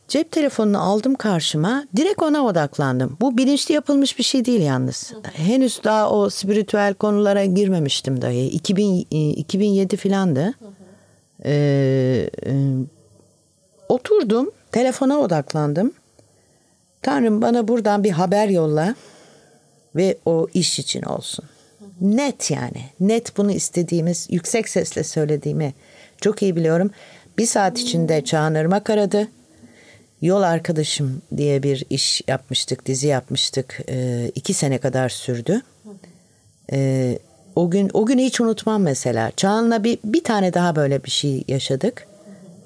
cep 0.09 0.33
telefonunu 0.33 0.83
aldım 0.83 1.15
karşıma 1.15 1.85
direkt 1.97 2.23
ona 2.23 2.45
odaklandım. 2.45 3.17
Bu 3.21 3.39
bilinçli 3.39 3.75
yapılmış 3.75 4.19
bir 4.19 4.23
şey 4.23 4.45
değil 4.45 4.61
yalnız. 4.61 5.13
Henüz 5.33 5.85
daha 5.85 6.11
o 6.11 6.31
spiritüel 6.31 6.95
konulara 6.95 7.45
girmemiştim 7.45 8.23
dahi. 8.23 8.47
2000, 8.47 9.07
2007 9.11 9.97
filandı. 9.97 10.55
Ee, 11.45 12.31
e, 12.47 12.53
Oturdum, 13.91 14.51
telefona 14.73 15.19
odaklandım. 15.19 15.93
Tanrım 17.03 17.43
bana 17.43 17.69
buradan 17.69 18.05
bir 18.05 18.11
haber 18.11 18.49
yolla 18.49 18.95
ve 19.97 20.19
o 20.27 20.47
iş 20.55 20.79
için 20.79 21.03
olsun. 21.03 21.45
Net 22.01 22.51
yani. 22.51 22.85
Net 23.01 23.37
bunu 23.37 23.53
istediğimiz, 23.53 24.27
yüksek 24.31 24.69
sesle 24.69 25.05
söylediğimi 25.05 25.75
çok 26.21 26.43
iyi 26.43 26.57
biliyorum. 26.57 26.91
Bir 27.39 27.47
saat 27.47 27.79
içinde 27.79 28.25
Çağan 28.25 28.55
Irmak 28.55 28.91
aradı. 28.91 29.29
Yol 30.23 30.43
Arkadaşım 30.43 31.23
diye 31.37 31.63
bir 31.63 31.85
iş 31.91 32.23
yapmıştık, 32.29 32.87
dizi 32.87 33.07
yapmıştık. 33.07 33.81
Ee, 33.89 34.31
iki 34.35 34.55
sene 34.55 34.79
kadar 34.79 35.09
sürdü. 35.09 35.63
Ee, 36.73 37.19
o 37.57 37.71
gün 37.71 37.91
o 37.93 38.07
günü 38.07 38.23
hiç 38.23 38.41
unutmam 38.41 38.83
mesela. 38.83 39.31
Çağan'la 39.37 39.85
bir, 39.85 39.99
bir 40.05 40.25
tane 40.25 40.55
daha 40.55 40.77
böyle 40.77 41.05
bir 41.05 41.11
şey 41.11 41.45
yaşadık. 41.49 42.10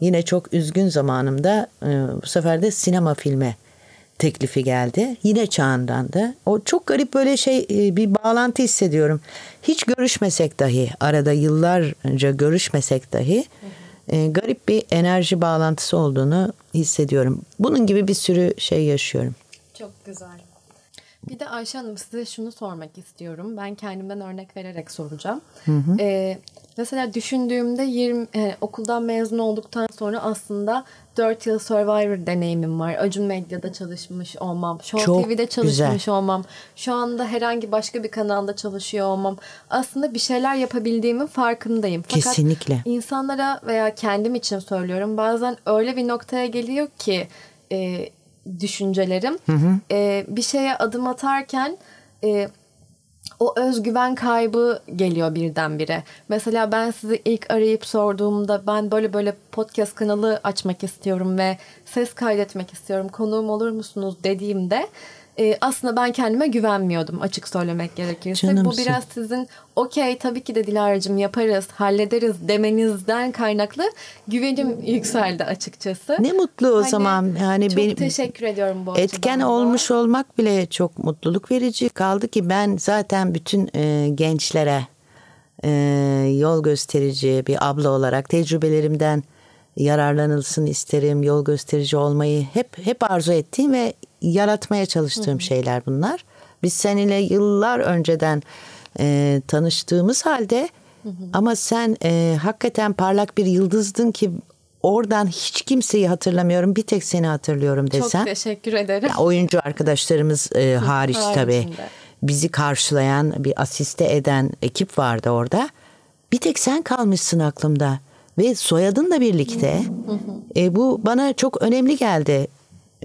Yine 0.05 0.23
çok 0.23 0.55
üzgün 0.55 0.89
zamanımda 0.89 1.67
e, 1.83 1.89
bu 2.23 2.27
sefer 2.27 2.63
de 2.63 2.71
sinema 2.71 3.15
filme 3.15 3.57
teklifi 4.19 4.65
geldi. 4.65 5.17
Yine 5.23 5.47
çağından 5.47 6.13
da. 6.13 6.35
O 6.47 6.61
çok 6.61 6.87
garip 6.87 7.15
böyle 7.15 7.37
şey 7.37 7.59
e, 7.59 7.97
bir 7.97 8.15
bağlantı 8.15 8.63
hissediyorum. 8.63 9.21
Hiç 9.63 9.85
görüşmesek 9.85 10.61
dahi 10.61 10.91
arada 11.01 11.33
yıllarca 11.33 12.31
görüşmesek 12.31 13.13
dahi 13.13 13.45
e, 14.09 14.27
garip 14.27 14.69
bir 14.69 14.83
enerji 14.91 15.41
bağlantısı 15.41 15.97
olduğunu 15.97 16.53
hissediyorum. 16.75 17.43
Bunun 17.59 17.87
gibi 17.87 18.09
bir 18.09 18.15
sürü 18.15 18.55
şey 18.59 18.85
yaşıyorum. 18.85 19.35
Çok 19.79 19.91
güzel. 20.07 20.54
Bir 21.29 21.39
de 21.39 21.49
Ayşe 21.49 21.79
Hanım 21.79 21.99
size 21.99 22.25
şunu 22.25 22.53
sormak 22.53 22.99
istiyorum. 22.99 23.57
Ben 23.57 23.75
kendimden 23.75 24.21
örnek 24.21 24.57
vererek 24.57 24.91
soracağım. 24.91 25.41
Hı 25.65 25.73
hı. 25.73 25.97
Ee, 26.01 26.39
mesela 26.77 27.15
düşündüğümde 27.15 27.83
20 27.83 28.27
e, 28.35 28.57
okuldan 28.61 29.03
mezun 29.03 29.39
olduktan 29.39 29.89
sonra 29.99 30.23
aslında 30.23 30.85
4 31.17 31.47
yıl 31.47 31.59
Survivor 31.59 32.27
deneyimim 32.27 32.81
var. 32.81 32.95
Acun 32.95 33.25
Medya'da 33.25 33.73
çalışmış 33.73 34.37
olmam. 34.37 34.79
Show 34.83 35.07
Çok 35.07 35.25
TV'de 35.25 35.47
çalışmış 35.47 35.93
güzel. 35.93 36.15
olmam. 36.15 36.45
Şu 36.77 36.95
anda 36.95 37.27
herhangi 37.27 37.73
başka 37.73 38.03
bir 38.03 38.11
kanalda 38.11 38.57
çalışıyor 38.57 39.07
olmam. 39.07 39.37
Aslında 39.71 40.15
bir 40.15 40.19
şeyler 40.19 40.55
yapabildiğimin 40.55 41.27
farkındayım. 41.27 42.03
Fakat 42.03 42.25
Kesinlikle. 42.25 42.83
insanlara 42.85 43.61
veya 43.67 43.95
kendim 43.95 44.35
için 44.35 44.59
söylüyorum. 44.59 45.17
Bazen 45.17 45.57
öyle 45.67 45.97
bir 45.97 46.09
noktaya 46.09 46.47
geliyor 46.47 46.89
ki... 46.99 47.29
E, 47.73 48.09
düşüncelerim. 48.61 49.39
Hı 49.47 49.53
hı. 49.53 49.79
E, 49.91 50.25
bir 50.29 50.43
şeye 50.43 50.77
adım 50.77 51.07
atarken 51.07 51.77
e, 52.25 52.49
o 53.41 53.55
özgüven 53.57 54.15
kaybı 54.15 54.81
geliyor 54.97 55.35
birdenbire. 55.35 56.03
Mesela 56.29 56.73
ben 56.73 56.91
sizi 56.91 57.23
ilk 57.25 57.51
arayıp 57.51 57.87
sorduğumda 57.87 58.63
ben 58.67 58.91
böyle 58.91 59.13
böyle 59.13 59.35
podcast 59.53 59.95
kanalı 59.95 60.41
açmak 60.45 60.85
istiyorum 60.85 61.39
ve 61.39 61.59
ses 61.85 62.15
kaydetmek 62.15 62.73
istiyorum. 62.73 63.09
Konuğum 63.09 63.51
olur 63.51 63.71
musunuz 63.71 64.17
dediğimde 64.25 64.89
e, 65.39 65.59
aslında 65.61 65.97
ben 65.97 66.13
kendime 66.13 66.47
güvenmiyordum 66.47 67.23
açık 67.23 67.49
söylemek 67.49 67.97
gerekirse. 67.97 68.47
Canımsın. 68.47 68.73
Bu 68.73 68.77
biraz 68.77 69.05
sizin 69.05 69.49
okey 69.77 70.19
tabii 70.19 70.41
ki 70.41 70.55
de 70.55 70.67
Dilara'cığım 70.67 71.19
yaparız, 71.19 71.69
hallederiz 71.73 72.49
demenizden 72.49 73.33
kaynaklı 73.33 73.85
güvenim 74.29 74.81
yükseldi 74.87 75.45
açıkçası. 75.45 76.17
Ne 76.21 76.33
mutlu 76.33 76.69
o 76.69 76.81
hani, 76.81 76.91
zaman. 76.91 77.37
Yani 77.41 77.69
çok 77.69 77.79
benim 77.79 77.97
teşekkür 77.97 78.47
ediyorum 78.47 78.87
bu 78.87 78.99
Etken 78.99 79.41
olmuş 79.41 79.91
olmak 79.91 80.39
bile 80.39 80.67
çok 80.67 80.99
mutluluk 80.99 81.51
verici. 81.51 81.89
Kaldı 81.89 82.29
ki 82.29 82.49
ben 82.49 82.77
zaten 82.77 83.35
bütün 83.35 83.71
e, 83.75 84.09
gençlere 84.15 84.83
e, 85.65 85.71
yol 86.39 86.63
gösterici 86.63 87.45
bir 87.47 87.71
abla 87.71 87.91
olarak 87.91 88.29
tecrübelerimden 88.29 89.23
yararlanılsın 89.77 90.67
isterim. 90.67 91.23
Yol 91.23 91.45
gösterici 91.45 91.97
olmayı 91.97 92.43
hep 92.53 92.87
hep 92.87 93.11
arzu 93.11 93.33
ettiğim 93.33 93.73
ve 93.73 93.95
yaratmaya 94.33 94.87
çalıştığım 94.87 95.41
şeyler 95.41 95.87
bunlar. 95.87 96.25
Biz 96.63 96.73
seninle 96.73 97.15
yıllar 97.15 97.79
önceden 97.79 98.43
e, 98.99 99.41
tanıştığımız 99.49 100.27
halde 100.27 100.69
ama 101.33 101.57
sen 101.57 101.97
e, 102.05 102.37
hakikaten 102.43 102.93
parlak 102.93 103.39
bir 103.39 103.47
yıldızdın 103.47 104.13
ki 104.13 104.31
oradan 104.83 105.27
hiç 105.27 105.63
kimseyi 105.63 106.09
hatırlamıyorum. 106.09 106.77
Bir 106.77 106.83
tek 106.83 107.05
seni 107.05 107.27
hatırlıyorum 107.27 107.91
desem. 107.91 108.21
Çok 108.21 108.27
teşekkür 108.27 108.73
ederim. 108.73 109.09
Ya 109.09 109.17
oyuncu 109.17 109.59
arkadaşlarımız 109.65 110.51
e, 110.57 110.77
hariç 110.77 111.19
tabii. 111.35 111.69
Bizi 112.23 112.49
karşılayan, 112.49 113.45
bir 113.45 113.63
asiste 113.63 114.17
eden 114.17 114.51
ekip 114.63 114.99
vardı 114.99 115.31
orada. 115.31 115.69
Bir 116.33 116.39
tek 116.39 116.59
sen 116.59 116.83
kalmışsın 116.83 117.39
aklımda. 117.39 117.99
Ve 118.39 118.55
soyadınla 118.55 119.21
birlikte. 119.21 119.83
E, 120.57 120.77
bu 120.77 121.01
bana 121.05 121.33
çok 121.33 121.63
önemli 121.63 121.97
geldi. 121.97 122.47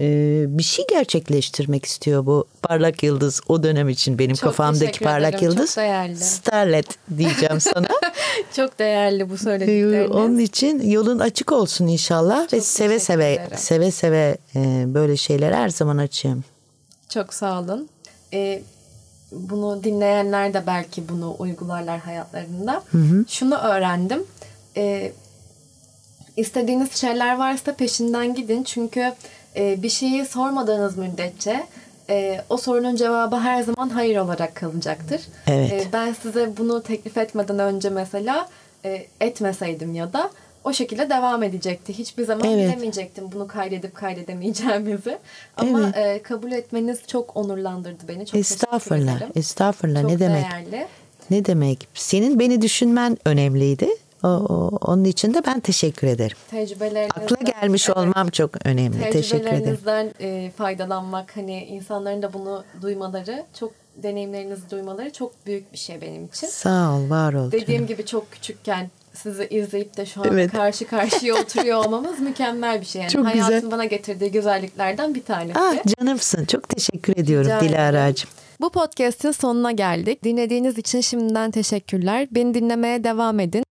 E, 0.00 0.44
bir 0.58 0.62
şey 0.62 0.84
gerçekleştirmek 0.90 1.84
istiyor 1.84 2.26
bu 2.26 2.44
parlak 2.62 3.02
yıldız 3.02 3.40
o 3.48 3.62
dönem 3.62 3.88
için 3.88 4.18
benim 4.18 4.34
Çok 4.36 4.42
kafamdaki 4.44 5.00
parlak 5.04 5.34
ederim, 5.34 5.48
çok 5.48 5.58
yıldız. 5.58 5.76
değerli. 5.76 6.16
Starlet 6.16 6.86
diyeceğim 7.18 7.60
sana. 7.60 7.86
Çok 8.56 8.78
değerli 8.78 9.30
bu 9.30 9.34
Ee, 9.34 9.38
söyledikleriniz. 9.38 10.10
Onun 10.10 10.38
için 10.38 10.90
yolun 10.90 11.18
açık 11.18 11.52
olsun 11.52 11.86
inşallah 11.86 12.42
ve 12.52 12.56
Çok 12.60 12.64
seve 12.64 12.88
teşekkür 12.88 13.04
seve 13.06 13.32
ederim. 13.32 13.56
seve 13.56 13.90
seve 13.90 14.36
e, 14.56 14.84
böyle 14.86 15.16
şeyler 15.16 15.52
her 15.52 15.68
zaman 15.68 15.98
açığım. 15.98 16.44
Çok 17.08 17.34
sağ 17.34 17.60
olun. 17.60 17.88
Ee, 18.34 18.62
bunu 19.32 19.84
dinleyenler 19.84 20.54
de 20.54 20.62
belki 20.66 21.08
bunu 21.08 21.36
uygularlar 21.38 21.98
hayatlarında. 22.00 22.82
Şunu 23.28 23.56
öğrendim. 23.56 24.24
Ee, 24.76 25.12
istediğiniz 26.36 26.92
şeyler 26.94 27.38
varsa 27.38 27.74
peşinden 27.74 28.34
gidin. 28.34 28.62
Çünkü 28.62 29.12
e, 29.56 29.82
bir 29.82 29.88
şeyi 29.88 30.26
sormadığınız 30.26 30.98
müddetçe 30.98 31.66
e, 32.10 32.40
o 32.50 32.56
sorunun 32.56 32.96
cevabı 32.96 33.36
her 33.36 33.62
zaman 33.62 33.88
hayır 33.88 34.16
olarak 34.16 34.54
kalacaktır. 34.54 35.20
Evet. 35.46 35.72
E, 35.72 35.84
ben 35.92 36.12
size 36.22 36.56
bunu 36.56 36.82
teklif 36.82 37.18
etmeden 37.18 37.58
önce 37.58 37.90
mesela 37.90 38.48
e, 38.84 39.06
etmeseydim 39.20 39.94
ya 39.94 40.12
da 40.12 40.30
o 40.64 40.72
şekilde 40.72 41.10
devam 41.10 41.42
edecekti. 41.42 41.98
Hiçbir 41.98 42.24
zaman 42.24 42.48
Evet. 42.48 42.68
bilemeyecektim 42.68 43.32
bunu 43.32 43.46
kaydedip 43.46 43.94
kaydedemeyeceğimizi. 43.94 45.18
Ama 45.56 45.90
e, 45.90 46.22
kabul 46.22 46.52
etmeniz 46.52 47.06
çok 47.06 47.36
onurlandırdı 47.36 48.08
beni. 48.08 48.18
Çok 48.26 48.32
teşekkür 48.32 48.54
Estağfurullah. 48.54 49.16
ederim. 49.16 49.32
Estağfurullah. 49.36 50.02
Çok 50.02 50.10
ne 50.10 50.18
demek? 50.18 50.44
değerli. 50.50 50.86
Ne 51.30 51.44
demek? 51.44 51.88
Senin 51.94 52.38
beni 52.38 52.62
düşünmen 52.62 53.18
önemliydi. 53.24 53.88
O, 54.24 54.28
o- 54.28 54.78
onun 54.80 55.04
için 55.04 55.34
de 55.34 55.42
ben 55.46 55.60
teşekkür 55.60 56.06
ederim. 56.06 56.36
Tecrübelerinizden, 56.50 57.22
Akla 57.24 57.36
gelmiş 57.36 57.88
Evet. 57.88 57.98
olmam 57.98 58.28
çok 58.28 58.66
önemli. 58.66 59.10
Teşekkür 59.10 59.44
ederim. 59.44 59.64
Tecrübelerinizden 59.64 60.10
e, 60.20 60.50
faydalanmak, 60.56 61.36
hani 61.36 61.64
insanların 61.64 62.22
da 62.22 62.32
bunu 62.32 62.64
duymaları, 62.82 63.44
çok 63.58 63.72
deneyimlerinizi 63.96 64.70
duymaları 64.70 65.12
çok 65.12 65.46
büyük 65.46 65.72
bir 65.72 65.78
şey 65.78 66.00
benim 66.00 66.24
için. 66.26 66.46
Sağ 66.46 66.92
ol, 66.94 67.10
var 67.10 67.32
ol. 67.34 67.52
Dediğim 67.52 67.66
canım. 67.78 67.86
gibi 67.86 68.06
çok 68.06 68.32
küçükken 68.32 68.90
sizi 69.14 69.46
izleyip 69.50 69.96
de 69.96 70.06
şu 70.06 70.20
an 70.20 70.28
Evet. 70.32 70.52
karşı 70.52 70.86
karşıya 70.86 71.34
oturuyor 71.34 71.84
olmamız 71.84 72.18
mükemmel 72.20 72.80
bir 72.80 72.86
şey. 72.86 73.02
Yani 73.02 73.10
Çok 73.10 73.26
güzel. 73.26 73.40
hayatın 73.42 73.70
bana 73.70 73.84
getirdiği 73.84 74.30
güzelliklerden 74.32 75.14
bir 75.14 75.22
tanesi. 75.24 75.58
Ah 75.58 75.74
canımsın. 75.98 76.44
Çok 76.44 76.68
teşekkür 76.68 77.16
ediyorum. 77.16 77.50
Dilara'cığım. 77.60 78.30
Bu 78.60 78.70
podcast'in 78.70 79.30
sonuna 79.30 79.72
geldik. 79.72 80.24
Dinlediğiniz 80.24 80.78
için 80.78 81.00
şimdiden 81.00 81.50
teşekkürler. 81.50 82.28
Beni 82.30 82.54
dinlemeye 82.54 83.04
devam 83.04 83.40
edin. 83.40 83.64